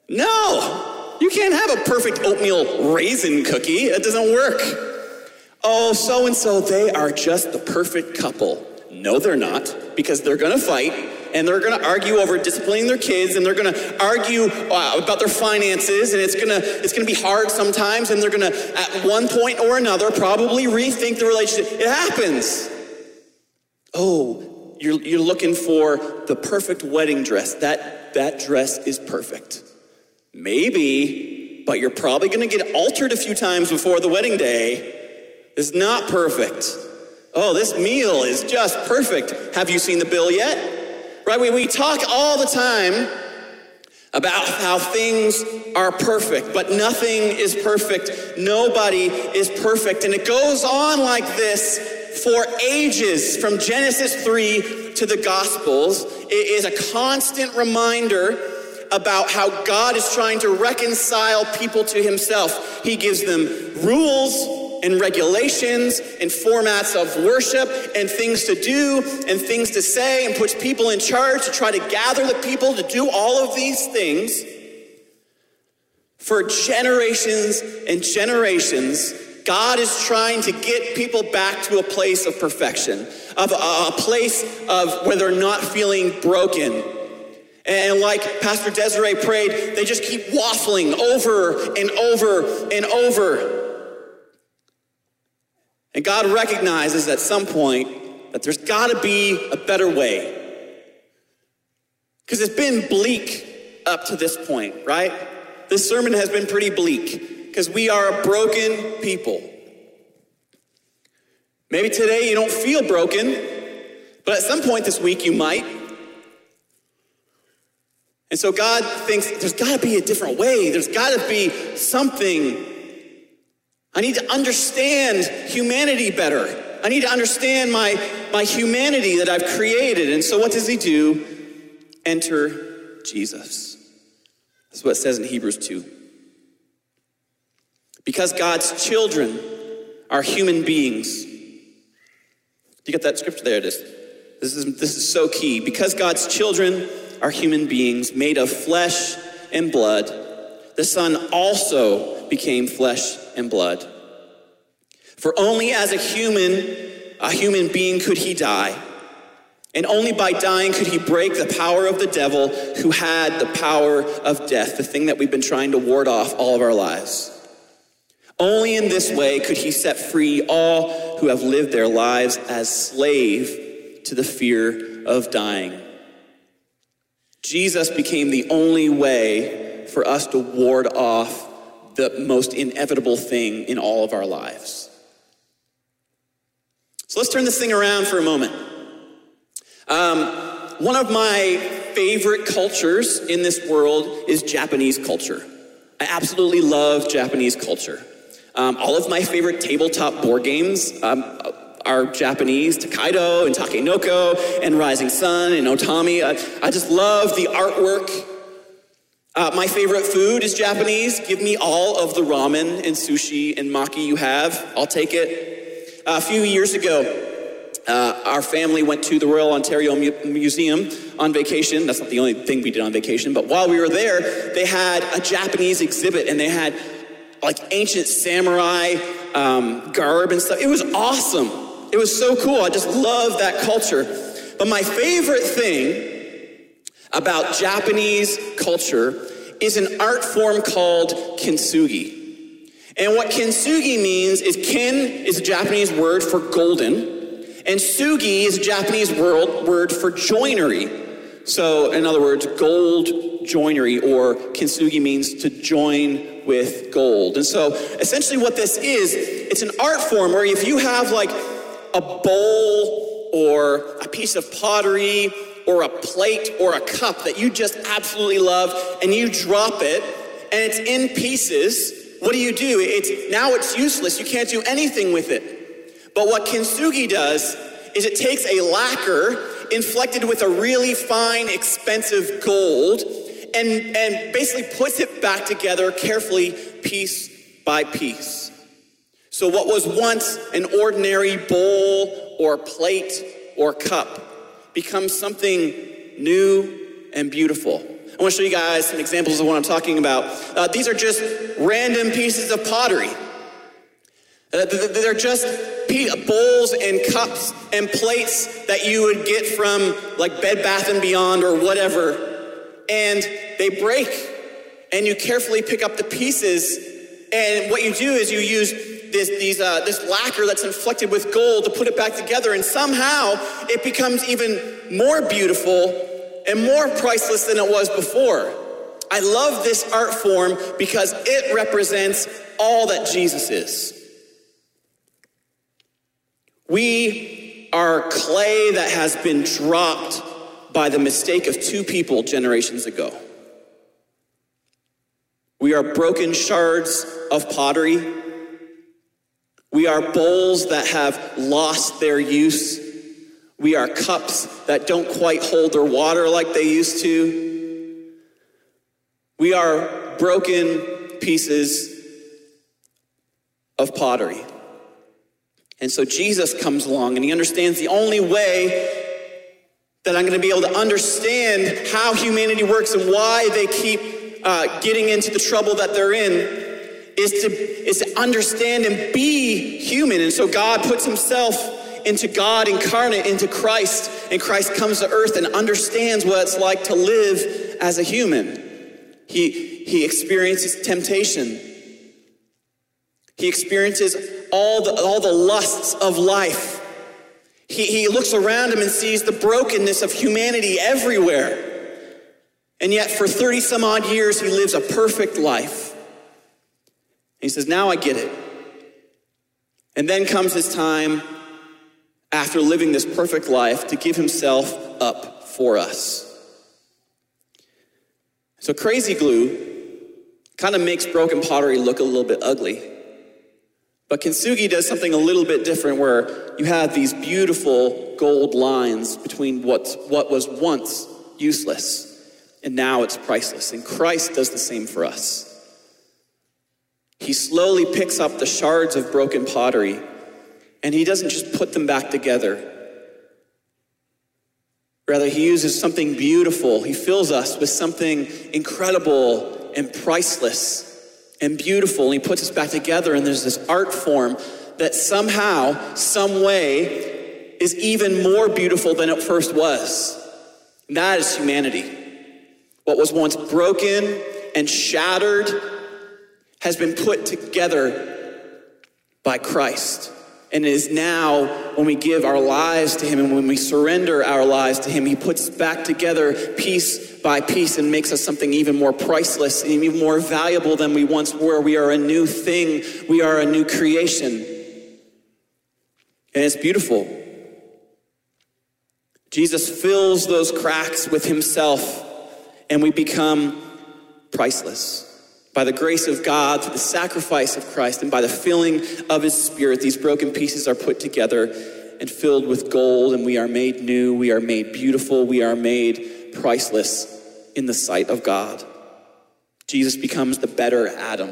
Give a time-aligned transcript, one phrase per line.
[0.08, 3.86] No, you can't have a perfect oatmeal raisin cookie.
[3.86, 4.60] It doesn't work.
[5.62, 8.66] Oh, so and so, they are just the perfect couple.
[8.90, 10.92] No, they're not, because they're gonna fight
[11.34, 15.28] and they're gonna argue over disciplining their kids and they're gonna argue uh, about their
[15.28, 19.58] finances and it's gonna it's gonna be hard sometimes and they're gonna at one point
[19.60, 21.72] or another probably rethink the relationship.
[21.72, 22.70] It happens.
[23.94, 27.54] Oh, you're, you're looking for the perfect wedding dress.
[27.54, 29.62] That, that dress is perfect.
[30.32, 35.52] Maybe, but you're probably going to get altered a few times before the wedding day.
[35.56, 36.76] It's not perfect.
[37.34, 39.54] Oh, this meal is just perfect.
[39.54, 40.83] Have you seen the bill yet?
[41.26, 41.40] Right?
[41.40, 43.08] We, we talk all the time
[44.12, 45.42] about how things
[45.74, 48.38] are perfect, but nothing is perfect.
[48.38, 50.04] Nobody is perfect.
[50.04, 51.78] And it goes on like this
[52.22, 58.38] for ages, from Genesis 3 to the Gospels, it is a constant reminder
[58.92, 62.82] about how God is trying to reconcile people to himself.
[62.84, 63.48] He gives them
[63.84, 70.26] rules and regulations and formats of worship and things to do and things to say
[70.26, 73.56] and puts people in charge to try to gather the people to do all of
[73.56, 74.44] these things.
[76.18, 82.38] For generations and generations, God is trying to get people back to a place of
[82.38, 86.82] perfection, of a, place of where they're not feeling broken.
[87.66, 93.53] And like Pastor Desiree prayed, they just keep waffling over and over and over.
[95.94, 100.40] And God recognizes at some point that there's got to be a better way.
[102.24, 103.46] Because it's been bleak
[103.86, 105.12] up to this point, right?
[105.68, 109.40] This sermon has been pretty bleak because we are a broken people.
[111.70, 113.36] Maybe today you don't feel broken,
[114.24, 115.64] but at some point this week you might.
[118.30, 120.70] And so God thinks there's got to be a different way.
[120.70, 122.73] There's got to be something.
[123.94, 126.62] I need to understand humanity better.
[126.82, 127.98] I need to understand my,
[128.32, 130.12] my humanity that I've created.
[130.12, 131.24] And so what does he do?
[132.04, 133.76] Enter Jesus.
[134.70, 135.84] That's what it says in Hebrews 2.
[138.04, 139.38] Because God's children
[140.10, 141.24] are human beings.
[141.24, 143.60] You get that scripture there?
[143.60, 143.80] This,
[144.42, 145.60] this, is, this is so key.
[145.60, 146.88] Because God's children
[147.22, 149.16] are human beings made of flesh
[149.52, 150.10] and blood,
[150.76, 153.86] the Son also became flesh and blood.
[155.16, 158.78] For only as a human, a human being could he die.
[159.74, 163.46] And only by dying could he break the power of the devil who had the
[163.58, 166.74] power of death, the thing that we've been trying to ward off all of our
[166.74, 167.30] lives.
[168.38, 172.68] Only in this way could he set free all who have lived their lives as
[172.68, 175.80] slave to the fear of dying.
[177.42, 181.48] Jesus became the only way for us to ward off
[181.96, 184.90] the most inevitable thing in all of our lives.
[187.06, 188.52] So let's turn this thing around for a moment.
[189.86, 190.26] Um,
[190.78, 191.58] one of my
[191.94, 195.46] favorite cultures in this world is Japanese culture.
[196.00, 198.04] I absolutely love Japanese culture.
[198.56, 201.24] Um, all of my favorite tabletop board games um,
[201.86, 206.22] are Japanese, Tokaido and Takenoko and Rising Sun and Otami.
[206.24, 208.33] I, I just love the artwork.
[209.36, 211.18] Uh, my favorite food is Japanese.
[211.26, 214.72] Give me all of the ramen and sushi and maki you have.
[214.76, 216.02] I'll take it.
[216.06, 217.02] Uh, a few years ago,
[217.88, 221.84] uh, our family went to the Royal Ontario Mu- Museum on vacation.
[221.84, 224.66] That's not the only thing we did on vacation, but while we were there, they
[224.66, 226.72] had a Japanese exhibit and they had
[227.42, 228.94] like ancient samurai
[229.34, 230.60] um, garb and stuff.
[230.60, 231.50] It was awesome.
[231.92, 232.62] It was so cool.
[232.62, 234.04] I just love that culture.
[234.60, 236.13] But my favorite thing
[237.14, 239.28] about Japanese culture
[239.60, 242.70] is an art form called kintsugi.
[242.96, 247.24] And what kintsugi means is kin is a Japanese word for golden.
[247.66, 251.02] And sugi is a Japanese word, word for joinery.
[251.44, 253.08] So, in other words, gold
[253.46, 257.36] joinery or kintsugi means to join with gold.
[257.36, 261.30] And so, essentially, what this is, it's an art form where if you have like
[261.94, 265.32] a bowl or a piece of pottery
[265.66, 268.72] or a plate or a cup that you just absolutely love
[269.02, 270.02] and you drop it
[270.54, 272.78] and it's in pieces, what do you do?
[272.80, 274.20] It's now it's useless.
[274.20, 276.14] You can't do anything with it.
[276.14, 277.56] But what kintsugi does
[277.96, 283.02] is it takes a lacquer inflected with a really fine, expensive gold
[283.54, 287.30] and, and basically puts it back together carefully, piece
[287.64, 288.50] by piece.
[289.30, 293.24] So, what was once an ordinary bowl or plate
[293.56, 294.33] or cup
[294.74, 295.72] becomes something
[296.18, 297.76] new and beautiful.
[297.78, 300.24] I want to show you guys some examples of what I'm talking about.
[300.56, 301.22] Uh, these are just
[301.58, 303.10] random pieces of pottery.
[304.52, 305.46] Uh, they're just
[306.26, 311.42] bowls and cups and plates that you would get from like Bed Bath and Beyond
[311.42, 312.12] or whatever.
[312.88, 313.22] And
[313.58, 314.08] they break,
[314.92, 316.78] and you carefully pick up the pieces.
[317.32, 318.72] And what you do is you use
[319.14, 322.64] this, these, uh, this lacquer that's inflected with gold to put it back together, and
[322.64, 323.34] somehow
[323.70, 328.52] it becomes even more beautiful and more priceless than it was before.
[329.12, 332.26] I love this art form because it represents
[332.58, 334.00] all that Jesus is.
[336.68, 340.22] We are clay that has been dropped
[340.72, 343.16] by the mistake of two people generations ago.
[345.60, 348.23] We are broken shards of pottery.
[349.74, 352.78] We are bowls that have lost their use.
[353.58, 358.12] We are cups that don't quite hold their water like they used to.
[359.40, 361.92] We are broken pieces
[363.76, 364.44] of pottery.
[365.80, 369.18] And so Jesus comes along and he understands the only way
[370.04, 374.00] that I'm going to be able to understand how humanity works and why they keep
[374.44, 376.63] uh, getting into the trouble that they're in
[377.16, 380.20] is to, is to understand and be human.
[380.20, 381.54] And so God puts himself
[382.06, 386.84] into God incarnate, into Christ, and Christ comes to earth and understands what it's like
[386.84, 389.16] to live as a human.
[389.26, 391.58] He, he experiences temptation.
[393.36, 394.16] He experiences
[394.52, 396.80] all the, all the lusts of life.
[397.68, 401.72] He, he looks around him and sees the brokenness of humanity everywhere.
[402.80, 405.93] And yet, for 30 some odd years, he lives a perfect life.
[407.44, 408.32] He says, Now I get it.
[409.96, 411.20] And then comes his time
[412.32, 416.30] after living this perfect life to give himself up for us.
[418.60, 419.74] So, crazy glue
[420.56, 422.80] kind of makes broken pottery look a little bit ugly.
[424.08, 429.18] But kintsugi does something a little bit different where you have these beautiful gold lines
[429.18, 432.10] between what, what was once useless
[432.62, 433.74] and now it's priceless.
[433.74, 435.53] And Christ does the same for us.
[437.20, 440.00] He slowly picks up the shards of broken pottery
[440.84, 442.70] and he doesn't just put them back together.
[445.08, 446.82] Rather, he uses something beautiful.
[446.82, 450.90] He fills us with something incredible and priceless
[451.40, 452.12] and beautiful.
[452.12, 454.36] And he puts us back together, and there's this art form
[454.78, 460.20] that somehow, some way, is even more beautiful than it first was.
[460.88, 461.90] And that is humanity.
[462.84, 464.20] What was once broken
[464.54, 465.48] and shattered
[466.64, 468.40] has been put together
[469.22, 470.10] by Christ.
[470.50, 474.24] And it is now when we give our lives to Him and when we surrender
[474.24, 478.50] our lives to Him, He puts back together piece by piece and makes us something
[478.54, 481.60] even more priceless and even more valuable than we once were.
[481.60, 484.32] We are a new thing, we are a new creation.
[486.34, 487.06] And it's beautiful.
[489.30, 492.02] Jesus fills those cracks with Himself,
[492.70, 493.60] and we become
[494.32, 495.13] priceless.
[495.54, 499.22] By the grace of God, through the sacrifice of Christ, and by the filling of
[499.22, 501.44] His Spirit, these broken pieces are put together
[502.00, 505.54] and filled with gold, and we are made new, we are made beautiful, we are
[505.54, 507.06] made priceless
[507.54, 508.64] in the sight of God.
[509.68, 511.30] Jesus becomes the better Adam.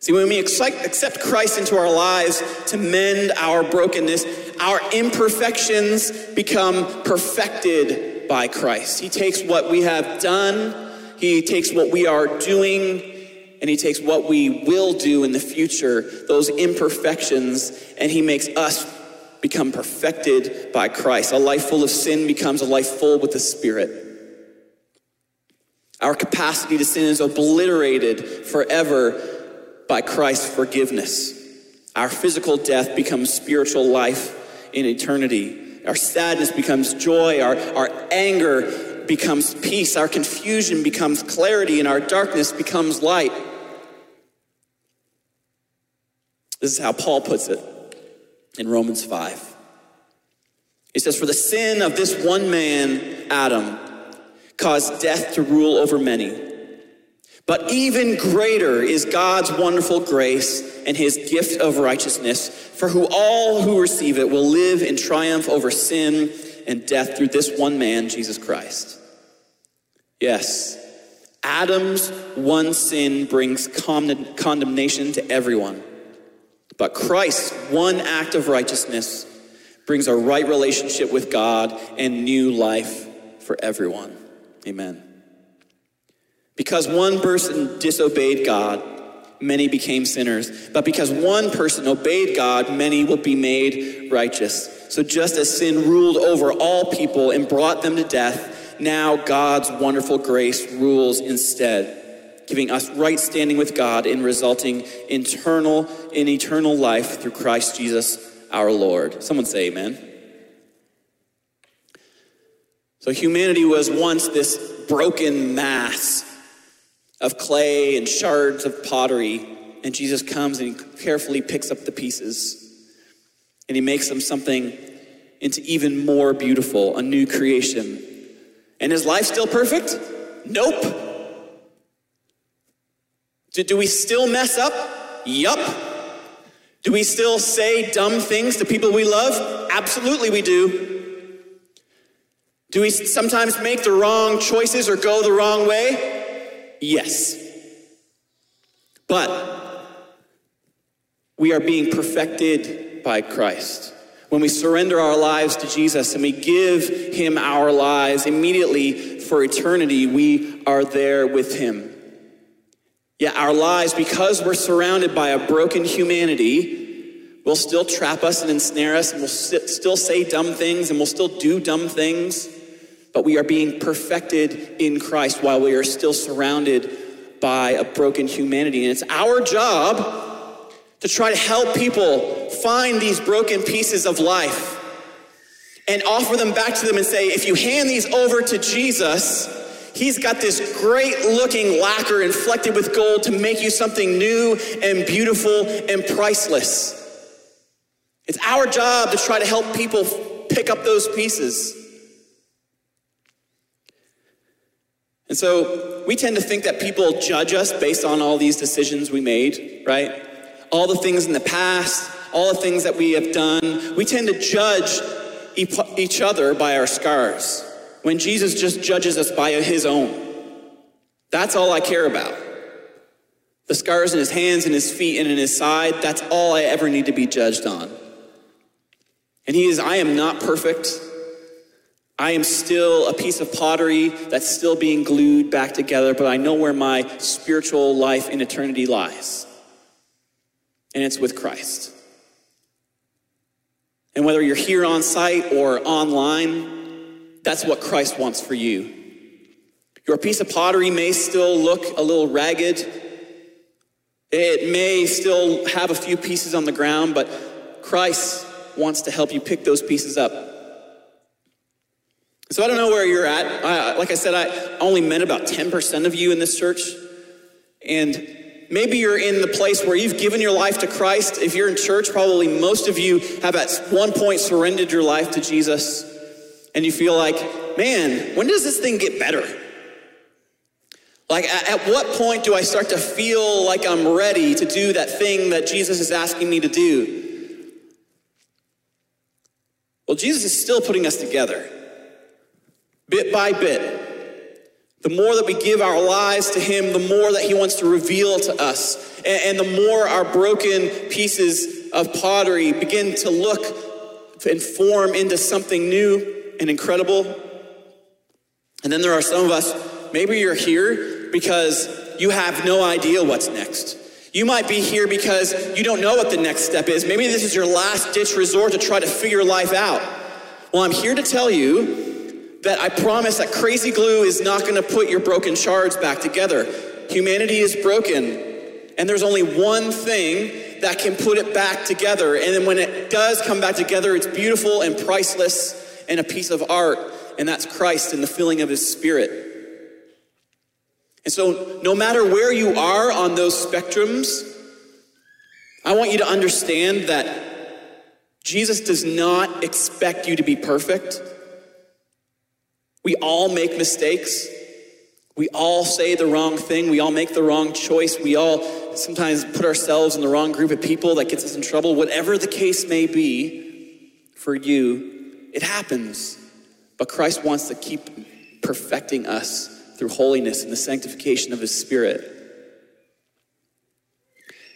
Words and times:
See, 0.00 0.12
when 0.12 0.28
we 0.28 0.38
accept 0.40 1.20
Christ 1.20 1.58
into 1.58 1.78
our 1.78 1.90
lives 1.90 2.42
to 2.66 2.76
mend 2.76 3.32
our 3.36 3.62
brokenness, 3.62 4.26
our 4.60 4.80
imperfections 4.92 6.10
become 6.34 7.02
perfected 7.04 8.28
by 8.28 8.48
Christ. 8.48 9.00
He 9.00 9.08
takes 9.08 9.42
what 9.42 9.70
we 9.70 9.82
have 9.82 10.20
done 10.20 10.85
he 11.18 11.42
takes 11.42 11.72
what 11.72 11.90
we 11.90 12.06
are 12.06 12.26
doing 12.38 13.00
and 13.60 13.70
he 13.70 13.76
takes 13.76 14.00
what 14.00 14.28
we 14.28 14.64
will 14.64 14.92
do 14.92 15.24
in 15.24 15.32
the 15.32 15.40
future, 15.40 16.02
those 16.28 16.48
imperfections, 16.48 17.70
and 17.98 18.10
he 18.10 18.22
makes 18.22 18.48
us 18.48 18.84
become 19.40 19.72
perfected 19.72 20.72
by 20.72 20.88
Christ. 20.88 21.32
A 21.32 21.38
life 21.38 21.64
full 21.64 21.82
of 21.82 21.90
sin 21.90 22.26
becomes 22.26 22.60
a 22.60 22.66
life 22.66 22.86
full 22.86 23.18
with 23.18 23.32
the 23.32 23.38
Spirit. 23.38 24.04
Our 26.00 26.14
capacity 26.14 26.76
to 26.78 26.84
sin 26.84 27.04
is 27.04 27.20
obliterated 27.20 28.26
forever 28.46 29.20
by 29.88 30.02
Christ's 30.02 30.54
forgiveness. 30.54 31.32
Our 31.94 32.10
physical 32.10 32.58
death 32.58 32.94
becomes 32.94 33.32
spiritual 33.32 33.86
life 33.86 34.70
in 34.74 34.84
eternity. 34.84 35.80
Our 35.86 35.94
sadness 35.94 36.52
becomes 36.52 36.92
joy. 36.92 37.40
Our, 37.40 37.56
our 37.74 37.88
anger 38.10 38.70
becomes 39.06 39.54
peace, 39.54 39.96
our 39.96 40.08
confusion 40.08 40.82
becomes 40.82 41.22
clarity, 41.22 41.78
and 41.78 41.88
our 41.88 42.00
darkness 42.00 42.52
becomes 42.52 43.02
light. 43.02 43.32
This 46.60 46.72
is 46.72 46.78
how 46.78 46.92
Paul 46.92 47.20
puts 47.20 47.48
it 47.48 47.60
in 48.58 48.68
Romans 48.68 49.04
5. 49.04 49.56
He 50.94 51.00
says, 51.00 51.18
For 51.18 51.26
the 51.26 51.34
sin 51.34 51.82
of 51.82 51.96
this 51.96 52.24
one 52.24 52.50
man, 52.50 53.30
Adam, 53.30 53.78
caused 54.56 55.02
death 55.02 55.34
to 55.34 55.42
rule 55.42 55.76
over 55.76 55.98
many. 55.98 56.42
But 57.44 57.70
even 57.70 58.16
greater 58.16 58.82
is 58.82 59.04
God's 59.04 59.52
wonderful 59.52 60.00
grace 60.00 60.82
and 60.84 60.96
his 60.96 61.16
gift 61.30 61.60
of 61.60 61.78
righteousness, 61.78 62.48
for 62.48 62.88
who 62.88 63.06
all 63.10 63.62
who 63.62 63.80
receive 63.80 64.18
it 64.18 64.28
will 64.30 64.46
live 64.46 64.82
in 64.82 64.96
triumph 64.96 65.48
over 65.48 65.70
sin 65.70 66.32
and 66.66 66.86
death 66.86 67.16
through 67.16 67.28
this 67.28 67.58
one 67.58 67.78
man, 67.78 68.08
Jesus 68.08 68.38
Christ. 68.38 68.98
Yes, 70.20 70.78
Adam's 71.42 72.08
one 72.34 72.74
sin 72.74 73.26
brings 73.26 73.68
condemnation 73.68 75.12
to 75.12 75.30
everyone, 75.30 75.82
but 76.78 76.94
Christ's 76.94 77.52
one 77.70 78.00
act 78.00 78.34
of 78.34 78.48
righteousness 78.48 79.26
brings 79.86 80.08
a 80.08 80.16
right 80.16 80.46
relationship 80.48 81.12
with 81.12 81.30
God 81.30 81.78
and 81.96 82.24
new 82.24 82.50
life 82.50 83.06
for 83.42 83.56
everyone. 83.62 84.16
Amen. 84.66 85.02
Because 86.56 86.88
one 86.88 87.20
person 87.20 87.78
disobeyed 87.78 88.44
God, 88.44 88.82
many 89.40 89.68
became 89.68 90.06
sinners. 90.06 90.68
But 90.70 90.84
because 90.84 91.10
one 91.10 91.50
person 91.50 91.86
obeyed 91.86 92.36
God, 92.36 92.72
many 92.72 93.04
will 93.04 93.16
be 93.16 93.34
made 93.34 94.10
righteous. 94.10 94.92
So 94.92 95.02
just 95.02 95.36
as 95.36 95.56
sin 95.56 95.88
ruled 95.88 96.16
over 96.16 96.52
all 96.52 96.92
people 96.92 97.30
and 97.30 97.48
brought 97.48 97.82
them 97.82 97.96
to 97.96 98.04
death, 98.04 98.80
now 98.80 99.16
God's 99.16 99.70
wonderful 99.70 100.18
grace 100.18 100.70
rules 100.72 101.20
instead, 101.20 102.44
giving 102.46 102.70
us 102.70 102.90
right 102.90 103.18
standing 103.18 103.56
with 103.56 103.74
God 103.74 104.06
and 104.06 104.24
resulting 104.24 104.82
eternal 105.10 105.88
in 106.12 106.28
eternal 106.28 106.76
life 106.76 107.20
through 107.20 107.32
Christ 107.32 107.76
Jesus 107.76 108.18
our 108.50 108.70
Lord. 108.70 109.22
Someone 109.22 109.46
say 109.46 109.68
amen. 109.68 109.98
So 113.00 113.12
humanity 113.12 113.64
was 113.64 113.90
once 113.90 114.28
this 114.28 114.56
broken 114.88 115.54
mass 115.54 116.24
of 117.20 117.38
clay 117.38 117.96
and 117.96 118.08
shards 118.08 118.64
of 118.64 118.84
pottery, 118.84 119.44
and 119.84 119.94
Jesus 119.94 120.22
comes 120.22 120.58
and 120.58 120.76
he 120.76 120.84
carefully 120.98 121.40
picks 121.40 121.70
up 121.70 121.84
the 121.84 121.92
pieces 121.92 122.62
and 123.68 123.74
he 123.74 123.80
makes 123.80 124.08
them 124.08 124.20
something 124.20 124.76
into 125.40 125.60
even 125.62 126.04
more 126.04 126.32
beautiful, 126.32 126.96
a 126.96 127.02
new 127.02 127.26
creation. 127.26 128.02
And 128.80 128.92
is 128.92 129.04
life 129.04 129.26
still 129.26 129.46
perfect? 129.46 129.98
Nope. 130.46 130.84
Do, 133.52 133.64
do 133.64 133.76
we 133.76 133.86
still 133.86 134.28
mess 134.28 134.58
up? 134.58 134.72
Yup. 135.26 135.58
Do 136.82 136.92
we 136.92 137.02
still 137.02 137.38
say 137.38 137.90
dumb 137.90 138.20
things 138.20 138.58
to 138.58 138.64
people 138.64 138.92
we 138.92 139.04
love? 139.04 139.70
Absolutely, 139.72 140.30
we 140.30 140.42
do. 140.42 141.42
Do 142.70 142.80
we 142.80 142.90
sometimes 142.90 143.58
make 143.60 143.82
the 143.82 143.92
wrong 143.92 144.38
choices 144.38 144.88
or 144.88 144.96
go 144.96 145.22
the 145.22 145.32
wrong 145.32 145.66
way? 145.66 146.15
Yes. 146.80 147.36
But 149.08 149.56
we 151.38 151.52
are 151.52 151.60
being 151.60 151.90
perfected 151.90 153.02
by 153.02 153.20
Christ. 153.20 153.92
When 154.28 154.40
we 154.40 154.48
surrender 154.48 154.98
our 154.98 155.16
lives 155.16 155.56
to 155.56 155.68
Jesus 155.68 156.14
and 156.14 156.22
we 156.22 156.32
give 156.32 156.88
Him 157.14 157.38
our 157.38 157.70
lives 157.70 158.26
immediately 158.26 159.20
for 159.20 159.44
eternity, 159.44 160.06
we 160.06 160.64
are 160.66 160.84
there 160.84 161.26
with 161.26 161.56
Him. 161.56 161.92
Yet 163.18 163.36
our 163.36 163.54
lives, 163.54 163.94
because 163.94 164.42
we're 164.44 164.54
surrounded 164.54 165.14
by 165.14 165.28
a 165.28 165.46
broken 165.46 165.84
humanity, 165.84 167.40
will 167.46 167.56
still 167.56 167.84
trap 167.84 168.24
us 168.24 168.42
and 168.42 168.50
ensnare 168.50 168.96
us, 168.96 169.12
and 169.12 169.20
we'll 169.20 169.28
still 169.28 169.96
say 169.96 170.24
dumb 170.24 170.52
things 170.52 170.90
and 170.90 170.98
we'll 170.98 171.06
still 171.06 171.28
do 171.28 171.60
dumb 171.60 171.88
things. 171.88 172.48
But 173.16 173.24
we 173.24 173.38
are 173.38 173.42
being 173.42 173.80
perfected 173.80 174.76
in 174.78 175.00
Christ 175.00 175.42
while 175.42 175.58
we 175.58 175.72
are 175.72 175.82
still 175.82 176.12
surrounded 176.12 177.40
by 177.40 177.70
a 177.70 177.82
broken 177.82 178.26
humanity. 178.26 178.82
And 178.84 178.90
it's 178.90 179.02
our 179.08 179.40
job 179.40 180.70
to 181.00 181.08
try 181.08 181.30
to 181.30 181.36
help 181.36 181.74
people 181.74 182.50
find 182.50 183.00
these 183.00 183.18
broken 183.18 183.62
pieces 183.62 184.04
of 184.04 184.18
life 184.18 184.78
and 185.88 186.02
offer 186.02 186.36
them 186.36 186.52
back 186.52 186.74
to 186.74 186.84
them 186.86 186.98
and 186.98 187.06
say, 187.06 187.28
if 187.28 187.46
you 187.46 187.54
hand 187.54 187.88
these 187.88 188.04
over 188.12 188.42
to 188.42 188.58
Jesus, 188.58 189.94
He's 189.94 190.18
got 190.18 190.42
this 190.42 190.78
great 190.82 191.18
looking 191.20 191.80
lacquer 191.80 192.20
inflected 192.20 192.74
with 192.74 192.94
gold 192.94 193.22
to 193.22 193.30
make 193.30 193.62
you 193.62 193.70
something 193.70 194.18
new 194.18 194.58
and 194.82 195.06
beautiful 195.06 195.66
and 195.88 196.04
priceless. 196.04 197.02
It's 198.26 198.38
our 198.44 198.66
job 198.66 199.10
to 199.12 199.16
try 199.16 199.38
to 199.38 199.46
help 199.46 199.74
people 199.74 200.04
pick 200.50 200.68
up 200.68 200.84
those 200.84 201.08
pieces. 201.08 201.84
And 205.28 205.36
so 205.36 206.04
we 206.06 206.16
tend 206.16 206.36
to 206.36 206.42
think 206.42 206.64
that 206.64 206.80
people 206.80 207.20
judge 207.20 207.52
us 207.52 207.72
based 207.72 208.04
on 208.04 208.22
all 208.22 208.38
these 208.38 208.56
decisions 208.56 209.10
we 209.10 209.20
made, 209.20 209.82
right? 209.86 210.26
all 210.70 210.86
the 210.86 210.96
things 210.96 211.26
in 211.26 211.32
the 211.32 211.40
past, 211.40 212.10
all 212.32 212.52
the 212.52 212.60
things 212.60 212.84
that 212.84 212.96
we 212.96 213.12
have 213.12 213.32
done. 213.32 213.94
We 213.96 214.04
tend 214.04 214.28
to 214.28 214.38
judge 214.38 215.00
each 215.56 216.20
other 216.20 216.54
by 216.54 216.76
our 216.76 216.86
scars 216.86 217.64
when 218.02 218.18
Jesus 218.18 218.60
just 218.60 218.82
judges 218.82 219.16
us 219.16 219.30
by 219.30 219.52
his 219.52 219.86
own. 219.86 220.22
That's 221.30 221.56
all 221.56 221.72
I 221.72 221.80
care 221.80 222.06
about. 222.06 222.34
The 223.68 223.74
scars 223.74 224.12
in 224.12 224.18
his 224.18 224.30
hands 224.30 224.64
and 224.64 224.74
his 224.74 224.92
feet 224.92 225.18
and 225.18 225.28
in 225.28 225.38
his 225.38 225.56
side, 225.56 225.94
that's 226.00 226.22
all 226.30 226.54
I 226.54 226.62
ever 226.62 226.88
need 226.88 227.06
to 227.06 227.12
be 227.12 227.26
judged 227.26 227.66
on. 227.66 227.90
And 229.46 229.56
he 229.56 229.66
is, 229.66 229.78
I 229.78 229.96
am 229.96 230.14
not 230.14 230.40
perfect. 230.40 230.88
I 232.18 232.30
am 232.30 232.44
still 232.44 233.08
a 233.08 233.12
piece 233.12 233.40
of 233.40 233.52
pottery 233.52 234.08
that's 234.08 234.48
still 234.48 234.74
being 234.74 235.04
glued 235.04 235.50
back 235.50 235.72
together, 235.72 236.14
but 236.14 236.26
I 236.26 236.38
know 236.38 236.54
where 236.54 236.72
my 236.72 237.06
spiritual 237.18 237.94
life 237.94 238.30
in 238.30 238.40
eternity 238.40 238.86
lies 238.86 239.46
and 240.96 241.04
it's 241.04 241.18
with 241.18 241.36
Christ. 241.36 241.92
And 244.16 244.24
whether 244.24 244.40
you're 244.40 244.56
here 244.56 244.86
on 244.86 245.02
site 245.02 245.52
or 245.52 245.86
online, 245.86 247.42
that's 247.42 247.66
what 247.66 247.82
Christ 247.82 248.18
wants 248.18 248.40
for 248.40 248.54
you. 248.54 248.94
Your 250.08 250.16
piece 250.16 250.40
of 250.40 250.48
pottery 250.48 250.90
may 250.90 251.12
still 251.12 251.58
look 251.58 251.98
a 251.98 252.00
little 252.00 252.28
ragged. 252.28 252.78
It 254.30 254.72
may 254.72 255.04
still 255.04 255.68
have 255.68 255.90
a 255.90 255.94
few 255.94 256.16
pieces 256.16 256.54
on 256.54 256.64
the 256.64 256.72
ground, 256.72 257.14
but 257.14 257.28
Christ 257.82 258.46
wants 258.78 259.02
to 259.02 259.10
help 259.10 259.34
you 259.34 259.40
pick 259.40 259.64
those 259.64 259.82
pieces 259.82 260.16
up. 260.16 260.32
So 262.50 262.62
I 262.62 262.68
don't 262.68 262.76
know 262.76 262.88
where 262.88 263.04
you're 263.04 263.26
at. 263.26 263.64
I, 263.64 263.96
like 263.96 264.10
I 264.10 264.14
said, 264.14 264.34
I 264.34 264.78
only 264.78 265.00
met 265.00 265.22
about 265.22 265.42
10% 265.42 266.06
of 266.06 266.14
you 266.14 266.30
in 266.30 266.38
this 266.38 266.58
church. 266.58 266.80
And 267.86 268.14
maybe 268.70 268.98
you're 268.98 269.18
in 269.18 269.40
the 269.40 269.48
place 269.48 269.84
where 269.84 269.96
you've 269.96 270.18
given 270.18 270.40
your 270.40 270.52
life 270.52 270.78
to 270.78 270.86
Christ. 270.86 271.38
If 271.38 271.54
you're 271.54 271.68
in 271.68 271.76
church, 271.76 272.10
probably 272.10 272.48
most 272.48 272.88
of 272.88 272.98
you 272.98 273.18
have 273.42 273.56
at 273.56 273.70
one 273.90 274.12
point 274.12 274.40
surrendered 274.40 274.92
your 274.92 275.02
life 275.02 275.32
to 275.32 275.40
Jesus, 275.40 276.04
and 276.74 276.84
you 276.84 276.92
feel 276.92 277.16
like, 277.16 277.36
man, 277.76 278.36
when 278.36 278.46
does 278.46 278.62
this 278.62 278.78
thing 278.78 278.98
get 278.98 279.18
better? 279.18 279.44
Like, 281.28 281.44
at, 281.46 281.80
what 281.88 282.06
point 282.16 282.44
do 282.44 282.54
I 282.54 282.60
start 282.60 282.90
to 282.90 282.98
feel 282.98 283.64
like 283.64 283.84
I'm 283.84 284.06
ready 284.06 284.54
to 284.54 284.64
do 284.64 284.92
that 284.92 285.10
thing 285.10 285.50
that 285.50 285.66
Jesus 285.66 285.98
is 285.98 286.12
asking 286.12 286.48
me 286.48 286.60
to 286.60 286.68
do? 286.68 287.72
Well, 290.06 290.16
Jesus 290.16 290.44
is 290.44 290.60
still 290.60 290.80
putting 290.80 291.04
us 291.04 291.16
together, 291.16 291.68
bit 293.08 293.32
by 293.32 293.52
bit. 293.52 294.02
The 295.02 295.10
more 295.10 295.36
that 295.36 295.46
we 295.46 295.54
give 295.54 295.80
our 295.80 296.02
lives 296.02 296.50
to 296.50 296.60
Him, 296.60 296.92
the 296.92 297.08
more 297.08 297.32
that 297.32 297.42
He 297.42 297.54
wants 297.54 297.76
to 297.76 297.88
reveal 297.88 298.40
to 298.40 298.60
us. 298.60 299.22
And, 299.24 299.58
the 299.58 299.64
more 299.64 300.08
our 300.08 300.24
broken 300.24 300.88
pieces 301.10 301.90
of 301.92 302.12
pottery 302.14 302.72
begin 302.72 303.14
to 303.16 303.30
look 303.30 303.60
and 304.48 304.60
form 304.60 305.14
into 305.14 305.38
something 305.38 305.88
new 305.88 306.54
and 306.60 306.68
incredible. 306.68 307.24
And 308.84 308.92
then 308.92 309.00
there 309.00 309.12
are 309.12 309.22
some 309.22 309.44
of 309.44 309.50
us, 309.50 309.74
maybe 310.12 310.38
you're 310.38 310.54
here 310.54 311.28
because 311.32 311.88
you 312.20 312.30
have 312.30 312.64
no 312.64 312.84
idea 312.84 313.22
what's 313.22 313.48
next. 313.48 313.98
You 314.32 314.44
might 314.44 314.68
be 314.68 314.80
here 314.80 315.08
because 315.08 315.76
you 315.76 315.82
don't 315.82 316.00
know 316.00 316.14
what 316.14 316.30
the 316.30 316.36
next 316.36 316.66
step 316.66 316.88
is. 316.88 317.04
Maybe 317.04 317.26
this 317.26 317.42
is 317.42 317.54
your 317.54 317.66
last 317.66 318.12
ditch 318.12 318.36
resort 318.36 318.72
to 318.72 318.78
try 318.78 319.00
to 319.00 319.06
figure 319.06 319.42
life 319.42 319.72
out. 319.72 320.02
Well, 320.72 320.82
I'm 320.82 320.92
here 320.92 321.14
to 321.14 321.22
tell 321.22 321.50
you 321.50 322.05
that 322.66 322.80
I 322.80 322.88
promise 322.88 323.38
that 323.38 323.52
crazy 323.52 323.92
glue 323.92 324.24
is 324.24 324.40
not 324.40 324.62
going 324.62 324.74
to 324.74 324.82
put 324.82 325.08
your 325.08 325.20
broken 325.20 325.54
shards 325.54 325.96
back 325.96 326.20
together. 326.20 326.66
Humanity 327.08 327.58
is 327.58 327.76
broken, 327.76 328.42
and 328.98 329.08
there's 329.08 329.22
only 329.22 329.44
one 329.44 329.92
thing 329.92 330.80
that 330.80 330.98
can 330.98 331.14
put 331.14 331.38
it 331.38 331.54
back 331.54 331.84
together. 331.84 332.34
And 332.34 332.52
then 332.52 332.66
when 332.66 332.78
it 332.78 333.08
does 333.08 333.40
come 333.42 333.60
back 333.60 333.76
together, 333.76 334.16
it's 334.16 334.26
beautiful 334.26 334.82
and 334.82 334.98
priceless 334.98 336.04
and 336.08 336.18
a 336.18 336.24
piece 336.24 336.50
of 336.50 336.68
art, 336.68 336.98
and 337.38 337.48
that's 337.48 337.66
Christ 337.66 338.12
and 338.12 338.20
the 338.20 338.26
filling 338.26 338.60
of 338.62 338.68
his 338.68 338.90
spirit. 338.90 339.30
And 341.24 341.32
so, 341.32 341.80
no 341.84 341.94
matter 341.94 342.24
where 342.24 342.52
you 342.52 342.76
are 342.76 343.12
on 343.12 343.36
those 343.36 343.54
spectrums, 343.54 344.42
I 345.84 345.94
want 345.94 346.10
you 346.10 346.18
to 346.18 346.26
understand 346.26 347.10
that 347.10 347.42
Jesus 348.42 348.80
does 348.80 349.04
not 349.04 349.62
expect 349.62 350.26
you 350.26 350.34
to 350.34 350.42
be 350.42 350.56
perfect. 350.56 351.20
We 353.06 353.14
all 353.14 353.48
make 353.48 353.78
mistakes. 353.78 354.48
We 355.36 355.48
all 355.50 355.84
say 355.84 356.16
the 356.16 356.26
wrong 356.26 356.56
thing. 356.56 356.90
We 356.90 356.98
all 356.98 357.12
make 357.12 357.34
the 357.34 357.42
wrong 357.44 357.72
choice. 357.72 358.18
We 358.18 358.34
all 358.34 358.96
sometimes 358.96 359.44
put 359.44 359.64
ourselves 359.64 360.16
in 360.16 360.22
the 360.22 360.26
wrong 360.26 360.50
group 360.50 360.72
of 360.72 360.82
people 360.82 361.14
that 361.14 361.28
gets 361.28 361.44
us 361.44 361.54
in 361.54 361.62
trouble. 361.62 361.94
Whatever 361.94 362.36
the 362.36 362.48
case 362.48 362.84
may 362.88 363.06
be 363.06 364.12
for 364.34 364.56
you, 364.56 365.48
it 365.54 365.62
happens. 365.62 366.36
But 366.98 367.08
Christ 367.08 367.44
wants 367.44 367.68
to 367.68 367.76
keep 367.76 368.10
perfecting 368.60 369.24
us 369.24 369.68
through 369.96 370.08
holiness 370.08 370.64
and 370.64 370.72
the 370.72 370.76
sanctification 370.76 371.52
of 371.52 371.60
His 371.60 371.72
Spirit. 371.72 372.24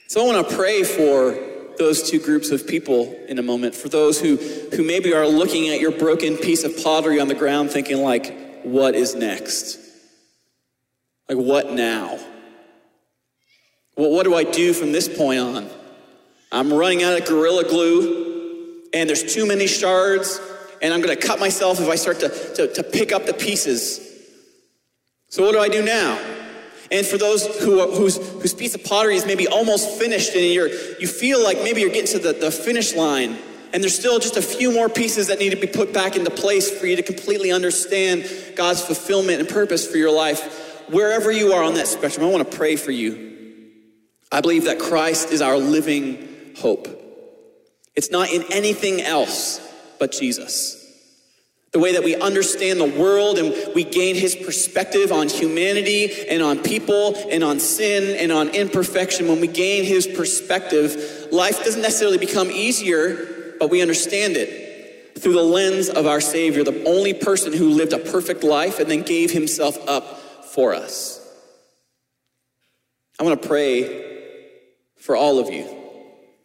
So 0.07 0.23
I 0.23 0.33
want 0.33 0.49
to 0.49 0.55
pray 0.55 0.85
for 0.85 1.50
those 1.81 2.09
two 2.09 2.21
groups 2.21 2.51
of 2.51 2.67
people 2.67 3.19
in 3.27 3.39
a 3.39 3.43
moment. 3.43 3.75
For 3.75 3.89
those 3.89 4.21
who, 4.21 4.37
who 4.37 4.85
maybe 4.85 5.15
are 5.15 5.27
looking 5.27 5.71
at 5.71 5.81
your 5.81 5.91
broken 5.91 6.37
piece 6.37 6.63
of 6.63 6.77
pottery 6.85 7.19
on 7.19 7.27
the 7.27 7.35
ground 7.35 7.71
thinking, 7.71 8.03
like, 8.03 8.63
what 8.63 8.95
is 8.95 9.15
next? 9.15 9.79
Like, 11.29 11.39
what 11.39 11.73
now? 11.73 12.19
Well, 13.97 14.11
what 14.11 14.25
do 14.25 14.35
I 14.35 14.45
do 14.45 14.75
from 14.75 14.93
this 14.93 15.09
point 15.09 15.41
on? 15.41 15.71
I'm 16.53 16.71
running 16.71 17.03
out 17.03 17.19
of 17.19 17.27
Gorilla 17.27 17.65
Glue, 17.65 18.83
and 18.93 19.09
there's 19.09 19.35
too 19.35 19.47
many 19.47 19.67
shards, 19.67 20.39
and 20.83 20.93
I'm 20.93 21.01
going 21.01 21.17
to 21.17 21.27
cut 21.27 21.41
myself 21.41 21.81
if 21.81 21.89
I 21.89 21.95
start 21.95 22.21
to, 22.21 22.29
to, 22.57 22.73
to 22.75 22.83
pick 22.83 23.11
up 23.11 23.25
the 23.25 23.35
pieces. 23.35 24.07
So, 25.29 25.47
what 25.47 25.53
do 25.53 25.61
I 25.61 25.69
do 25.69 25.83
now? 25.83 26.19
And 26.91 27.07
for 27.07 27.19
those 27.19 27.47
who, 27.59 27.89
whose, 27.93 28.17
whose 28.17 28.55
piece 28.55 28.75
of 28.75 28.83
pottery 28.83 29.17
is 29.17 29.25
maybe 29.25 29.47
almost 29.47 29.99
finished 29.99 30.35
and 30.35 30.45
you're, 30.45 30.69
you 30.99 31.07
feel 31.07 31.43
like 31.43 31.59
maybe 31.59 31.81
you're 31.81 31.91
getting 31.91 32.13
to 32.13 32.19
the, 32.19 32.33
the 32.33 32.51
finish 32.51 32.95
line 32.95 33.39
and 33.73 33.83
there's 33.83 33.97
still 33.97 34.19
just 34.19 34.37
a 34.37 34.43
few 34.43 34.73
more 34.73 34.89
pieces 34.89 35.29
that 35.29 35.39
need 35.39 35.51
to 35.51 35.57
be 35.57 35.69
put 35.69 35.93
back 35.93 36.17
into 36.17 36.31
place 36.31 36.69
for 36.71 36.87
you 36.87 36.97
to 36.97 37.03
completely 37.03 37.53
understand 37.53 38.29
God's 38.57 38.83
fulfillment 38.83 39.39
and 39.39 39.49
purpose 39.49 39.87
for 39.87 39.97
your 39.97 40.11
life. 40.11 40.89
Wherever 40.89 41.31
you 41.31 41.53
are 41.53 41.63
on 41.63 41.75
that 41.75 41.87
spectrum, 41.87 42.27
I 42.27 42.31
want 42.31 42.51
to 42.51 42.57
pray 42.57 42.75
for 42.75 42.91
you. 42.91 43.71
I 44.33 44.41
believe 44.41 44.65
that 44.65 44.81
Christ 44.81 45.31
is 45.31 45.41
our 45.41 45.57
living 45.57 46.55
hope. 46.59 46.89
It's 47.95 48.11
not 48.11 48.31
in 48.31 48.45
anything 48.51 49.01
else 49.01 49.61
but 50.01 50.11
Jesus 50.11 50.80
the 51.73 51.79
way 51.79 51.93
that 51.93 52.03
we 52.03 52.17
understand 52.17 52.81
the 52.81 53.01
world 53.01 53.39
and 53.39 53.75
we 53.75 53.85
gain 53.85 54.17
his 54.17 54.35
perspective 54.35 55.13
on 55.13 55.29
humanity 55.29 56.29
and 56.29 56.43
on 56.43 56.59
people 56.59 57.15
and 57.31 57.45
on 57.45 57.61
sin 57.61 58.17
and 58.19 58.33
on 58.33 58.49
imperfection, 58.49 59.29
when 59.29 59.41
we 59.41 59.47
gain 59.47 59.85
his 59.85 60.07
perspective, 60.07 61.29
life 61.31 61.65
doesn't 61.65 61.83
necessarily 61.83 62.19
become 62.19 62.51
easier, 62.51 63.55
but 63.61 63.71
we 63.71 63.83
understand 63.83 64.37
it. 64.37 65.21
through 65.21 65.35
the 65.35 65.43
lens 65.43 65.89
of 65.89 66.07
our 66.07 66.21
Savior, 66.21 66.65
the 66.65 66.85
only 66.85 67.13
person 67.13 67.53
who 67.53 67.71
lived 67.71 67.93
a 67.93 67.99
perfect 67.99 68.43
life 68.43 68.79
and 68.79 68.91
then 68.91 69.03
gave 69.03 69.31
himself 69.31 69.77
up 69.87 70.19
for 70.47 70.75
us. 70.75 71.21
I 73.19 73.23
want 73.23 73.43
to 73.43 73.49
pray 73.49 74.19
for 74.97 75.15
all 75.15 75.39
of 75.39 75.51
you 75.51 75.69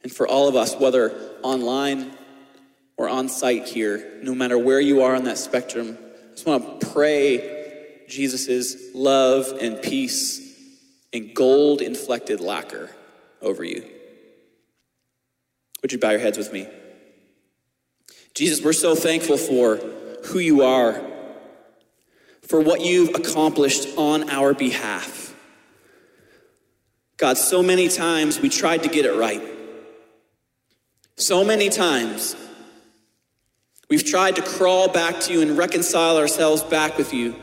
and 0.03 0.11
for 0.11 0.28
all 0.28 0.49
of 0.49 0.55
us, 0.55 0.76
whether 0.76 1.11
online 1.41 2.11
or 2.97 3.09
on 3.09 3.27
site 3.29 3.67
here, 3.67 4.19
no 4.21 4.33
matter 4.33 4.57
where 4.57 4.79
you 4.79 5.01
are 5.01 5.15
on 5.15 5.25
that 5.25 5.37
spectrum. 5.37 5.97
I 5.99 6.31
just 6.31 6.45
want 6.45 6.81
to 6.81 6.87
pray 6.87 8.03
Jesus' 8.07 8.93
love 8.93 9.57
and 9.59 9.81
peace 9.81 10.41
and 11.11 11.33
gold 11.33 11.81
inflected 11.81 12.39
lacquer 12.39 12.89
over 13.41 13.63
you. 13.63 13.85
Would 15.81 15.91
you 15.91 15.99
bow 15.99 16.11
your 16.11 16.19
heads 16.19 16.37
with 16.37 16.51
me? 16.51 16.67
Jesus, 18.33 18.63
we're 18.63 18.73
so 18.73 18.95
thankful 18.95 19.37
for 19.37 19.77
who 20.25 20.39
you 20.39 20.63
are, 20.63 21.01
for 22.41 22.59
what 22.59 22.81
you've 22.81 23.15
accomplished 23.15 23.87
on 23.97 24.29
our 24.29 24.53
behalf. 24.53 25.33
God, 27.17 27.37
so 27.37 27.63
many 27.63 27.87
times 27.87 28.41
we 28.41 28.49
tried 28.49 28.83
to 28.83 28.89
get 28.89 29.05
it 29.05 29.15
right. 29.15 29.41
So 31.15 31.45
many 31.45 31.69
times 31.69 32.35
we've 33.95 34.03
tried 34.03 34.35
to 34.35 34.41
crawl 34.41 34.89
back 34.89 35.21
to 35.21 35.31
you 35.31 35.41
and 35.41 35.57
reconcile 35.57 36.17
ourselves 36.17 36.61
back 36.63 36.97
with 36.97 37.13
you. 37.13 37.33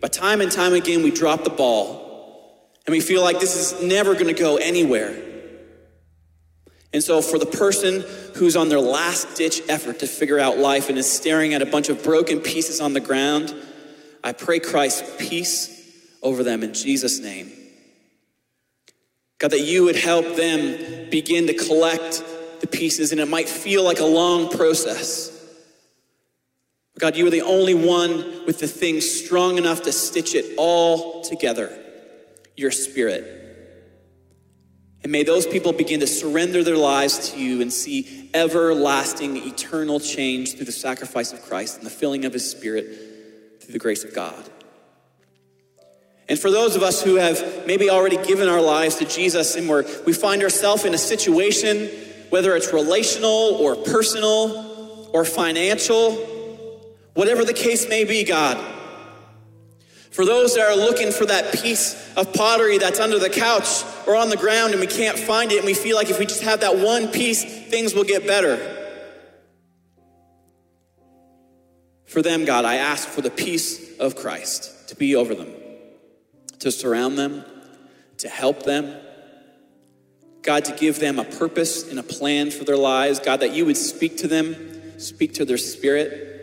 But 0.00 0.10
time 0.10 0.40
and 0.40 0.50
time 0.50 0.72
again, 0.72 1.02
we 1.02 1.10
drop 1.10 1.44
the 1.44 1.50
ball 1.50 2.72
and 2.86 2.92
we 2.94 3.02
feel 3.02 3.22
like 3.22 3.40
this 3.40 3.54
is 3.54 3.82
never 3.82 4.14
going 4.14 4.28
to 4.28 4.32
go 4.32 4.56
anywhere. 4.56 5.14
And 6.94 7.04
so, 7.04 7.20
for 7.20 7.38
the 7.38 7.44
person 7.44 8.06
who's 8.36 8.56
on 8.56 8.70
their 8.70 8.80
last 8.80 9.36
ditch 9.36 9.60
effort 9.68 9.98
to 9.98 10.06
figure 10.06 10.38
out 10.38 10.56
life 10.56 10.88
and 10.88 10.96
is 10.96 11.12
staring 11.12 11.52
at 11.52 11.60
a 11.60 11.66
bunch 11.66 11.90
of 11.90 12.02
broken 12.02 12.40
pieces 12.40 12.80
on 12.80 12.94
the 12.94 13.00
ground, 13.00 13.54
I 14.24 14.32
pray 14.32 14.60
Christ's 14.60 15.02
peace 15.18 15.78
over 16.22 16.42
them 16.42 16.62
in 16.62 16.72
Jesus' 16.72 17.20
name. 17.20 17.52
God, 19.36 19.50
that 19.50 19.60
you 19.60 19.84
would 19.84 19.96
help 19.96 20.36
them 20.36 21.10
begin 21.10 21.48
to 21.48 21.52
collect 21.52 22.24
the 22.60 22.66
pieces, 22.66 23.12
and 23.12 23.20
it 23.20 23.28
might 23.28 23.50
feel 23.50 23.84
like 23.84 24.00
a 24.00 24.06
long 24.06 24.48
process. 24.48 25.34
God, 26.98 27.16
you 27.16 27.26
are 27.26 27.30
the 27.30 27.42
only 27.42 27.74
one 27.74 28.44
with 28.44 28.58
the 28.58 28.66
thing 28.66 29.00
strong 29.00 29.56
enough 29.56 29.82
to 29.82 29.92
stitch 29.92 30.34
it 30.34 30.54
all 30.56 31.22
together 31.22 31.76
your 32.56 32.72
spirit. 32.72 33.36
And 35.04 35.12
may 35.12 35.22
those 35.22 35.46
people 35.46 35.72
begin 35.72 36.00
to 36.00 36.08
surrender 36.08 36.64
their 36.64 36.76
lives 36.76 37.30
to 37.30 37.40
you 37.40 37.62
and 37.62 37.72
see 37.72 38.28
everlasting, 38.34 39.36
eternal 39.36 40.00
change 40.00 40.56
through 40.56 40.66
the 40.66 40.72
sacrifice 40.72 41.32
of 41.32 41.40
Christ 41.42 41.76
and 41.76 41.86
the 41.86 41.90
filling 41.90 42.24
of 42.24 42.32
his 42.32 42.50
spirit 42.50 43.62
through 43.62 43.72
the 43.72 43.78
grace 43.78 44.02
of 44.02 44.12
God. 44.12 44.50
And 46.28 46.36
for 46.36 46.50
those 46.50 46.74
of 46.74 46.82
us 46.82 47.00
who 47.00 47.14
have 47.14 47.64
maybe 47.66 47.88
already 47.88 48.22
given 48.24 48.48
our 48.48 48.60
lives 48.60 48.96
to 48.96 49.04
Jesus 49.04 49.54
and 49.54 49.68
where 49.68 49.84
we 50.04 50.12
find 50.12 50.42
ourselves 50.42 50.84
in 50.84 50.92
a 50.92 50.98
situation, 50.98 51.88
whether 52.30 52.56
it's 52.56 52.72
relational 52.72 53.56
or 53.60 53.76
personal 53.76 55.08
or 55.14 55.24
financial, 55.24 56.37
whatever 57.18 57.44
the 57.44 57.52
case 57.52 57.88
may 57.88 58.04
be, 58.04 58.22
God, 58.22 58.56
for 60.12 60.24
those 60.24 60.54
that 60.54 60.64
are 60.70 60.76
looking 60.76 61.10
for 61.10 61.26
that 61.26 61.52
piece 61.52 62.16
of 62.16 62.32
pottery 62.32 62.78
that's 62.78 63.00
under 63.00 63.18
the 63.18 63.28
couch 63.28 63.82
or 64.06 64.14
on 64.14 64.28
the 64.28 64.36
ground 64.36 64.70
and 64.70 64.78
we 64.78 64.86
can't 64.86 65.18
find 65.18 65.50
it 65.50 65.56
and 65.56 65.66
we 65.66 65.74
feel 65.74 65.96
like 65.96 66.10
if 66.10 66.20
we 66.20 66.26
just 66.26 66.44
have 66.44 66.60
that 66.60 66.78
one 66.78 67.08
piece, 67.08 67.42
things 67.42 67.92
will 67.92 68.04
get 68.04 68.24
better. 68.24 68.56
For 72.06 72.22
them, 72.22 72.44
God, 72.44 72.64
I 72.64 72.76
ask 72.76 73.08
for 73.08 73.20
the 73.20 73.30
peace 73.30 73.98
of 73.98 74.14
Christ 74.14 74.88
to 74.90 74.94
be 74.94 75.16
over 75.16 75.34
them, 75.34 75.52
to 76.60 76.70
surround 76.70 77.18
them, 77.18 77.44
to 78.18 78.28
help 78.28 78.62
them. 78.62 78.96
God, 80.42 80.66
to 80.66 80.72
give 80.72 81.00
them 81.00 81.18
a 81.18 81.24
purpose 81.24 81.90
and 81.90 81.98
a 81.98 82.04
plan 82.04 82.52
for 82.52 82.62
their 82.62 82.76
lives. 82.76 83.18
God, 83.18 83.40
that 83.40 83.54
you 83.54 83.66
would 83.66 83.76
speak 83.76 84.18
to 84.18 84.28
them, 84.28 85.00
speak 85.00 85.34
to 85.34 85.44
their 85.44 85.58
spirit. 85.58 86.36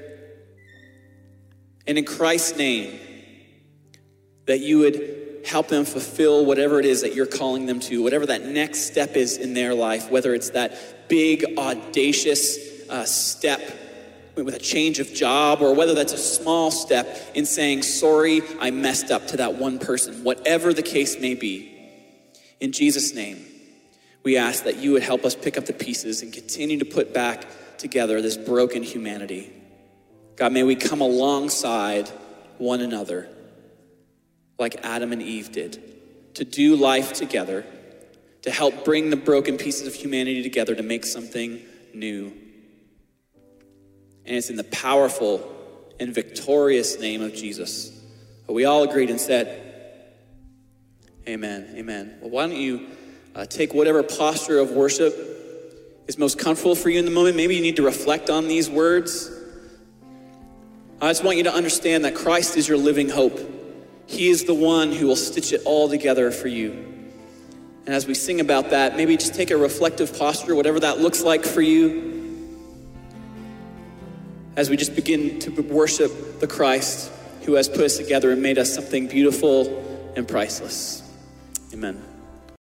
And 1.87 1.97
in 1.97 2.05
Christ's 2.05 2.57
name, 2.57 2.99
that 4.45 4.59
you 4.59 4.79
would 4.79 5.41
help 5.45 5.67
them 5.67 5.85
fulfill 5.85 6.45
whatever 6.45 6.79
it 6.79 6.85
is 6.85 7.01
that 7.01 7.13
you're 7.13 7.25
calling 7.25 7.65
them 7.65 7.79
to, 7.79 8.01
whatever 8.01 8.25
that 8.25 8.43
next 8.45 8.87
step 8.87 9.15
is 9.15 9.37
in 9.37 9.53
their 9.53 9.73
life, 9.73 10.09
whether 10.09 10.33
it's 10.33 10.51
that 10.51 11.07
big, 11.07 11.45
audacious 11.57 12.57
uh, 12.89 13.05
step 13.05 13.61
with 14.35 14.53
a 14.53 14.59
change 14.59 14.99
of 14.99 15.13
job, 15.13 15.61
or 15.61 15.73
whether 15.73 15.93
that's 15.93 16.13
a 16.13 16.17
small 16.17 16.71
step 16.71 17.07
in 17.35 17.45
saying, 17.45 17.83
Sorry, 17.83 18.41
I 18.59 18.71
messed 18.71 19.11
up 19.11 19.27
to 19.27 19.37
that 19.37 19.55
one 19.55 19.79
person, 19.79 20.23
whatever 20.23 20.73
the 20.73 20.83
case 20.83 21.19
may 21.19 21.35
be. 21.35 21.71
In 22.59 22.71
Jesus' 22.71 23.13
name, 23.13 23.45
we 24.23 24.37
ask 24.37 24.63
that 24.63 24.77
you 24.77 24.91
would 24.93 25.03
help 25.03 25.23
us 25.23 25.35
pick 25.35 25.57
up 25.57 25.65
the 25.65 25.73
pieces 25.73 26.21
and 26.21 26.33
continue 26.33 26.79
to 26.79 26.85
put 26.85 27.13
back 27.13 27.45
together 27.77 28.21
this 28.21 28.35
broken 28.37 28.83
humanity. 28.83 29.53
God, 30.35 30.51
may 30.51 30.63
we 30.63 30.75
come 30.75 31.01
alongside 31.01 32.09
one 32.57 32.81
another 32.81 33.29
like 34.57 34.77
Adam 34.83 35.11
and 35.11 35.21
Eve 35.21 35.51
did, 35.51 35.81
to 36.35 36.45
do 36.45 36.75
life 36.75 37.13
together, 37.13 37.65
to 38.41 38.51
help 38.51 38.85
bring 38.85 39.09
the 39.09 39.15
broken 39.15 39.57
pieces 39.57 39.87
of 39.87 39.93
humanity 39.93 40.43
together 40.43 40.75
to 40.75 40.83
make 40.83 41.05
something 41.05 41.61
new. 41.93 42.27
And 44.25 44.35
it's 44.35 44.49
in 44.49 44.55
the 44.55 44.63
powerful 44.65 45.51
and 45.99 46.13
victorious 46.13 46.99
name 46.99 47.21
of 47.21 47.33
Jesus. 47.33 47.91
We 48.47 48.65
all 48.65 48.83
agreed 48.83 49.09
and 49.09 49.19
said, 49.19 49.61
Amen, 51.27 51.73
amen. 51.75 52.17
Well, 52.21 52.29
why 52.29 52.47
don't 52.47 52.55
you 52.55 52.87
uh, 53.33 53.45
take 53.45 53.73
whatever 53.73 54.03
posture 54.03 54.59
of 54.59 54.71
worship 54.71 55.15
is 56.07 56.19
most 56.19 56.37
comfortable 56.37 56.75
for 56.75 56.89
you 56.89 56.99
in 56.99 57.05
the 57.05 57.11
moment? 57.11 57.35
Maybe 57.35 57.55
you 57.55 57.63
need 57.63 57.77
to 57.77 57.83
reflect 57.83 58.29
on 58.29 58.47
these 58.47 58.69
words. 58.69 59.31
I 61.01 61.09
just 61.09 61.23
want 61.23 61.37
you 61.37 61.43
to 61.43 61.53
understand 61.53 62.05
that 62.05 62.15
Christ 62.15 62.57
is 62.57 62.67
your 62.67 62.77
living 62.77 63.09
hope. 63.09 63.39
He 64.07 64.29
is 64.29 64.45
the 64.45 64.53
one 64.53 64.91
who 64.91 65.07
will 65.07 65.15
stitch 65.15 65.51
it 65.51 65.61
all 65.65 65.89
together 65.89 66.31
for 66.31 66.47
you. 66.47 66.71
And 67.85 67.93
as 67.93 68.07
we 68.07 68.13
sing 68.13 68.39
about 68.39 68.71
that, 68.71 68.95
maybe 68.95 69.15
just 69.17 69.35
take 69.35 69.51
a 69.51 69.57
reflective 69.57 70.17
posture, 70.17 70.55
whatever 70.55 70.79
that 70.79 70.99
looks 70.99 71.21
like 71.21 71.43
for 71.43 71.61
you, 71.61 72.13
as 74.55 74.69
we 74.69 74.77
just 74.77 74.95
begin 74.95 75.39
to 75.39 75.61
worship 75.61 76.39
the 76.39 76.47
Christ 76.47 77.11
who 77.43 77.53
has 77.53 77.67
put 77.67 77.81
us 77.81 77.97
together 77.97 78.31
and 78.31 78.41
made 78.41 78.57
us 78.57 78.73
something 78.73 79.07
beautiful 79.07 80.13
and 80.15 80.27
priceless. 80.27 81.03
Amen. 81.73 82.14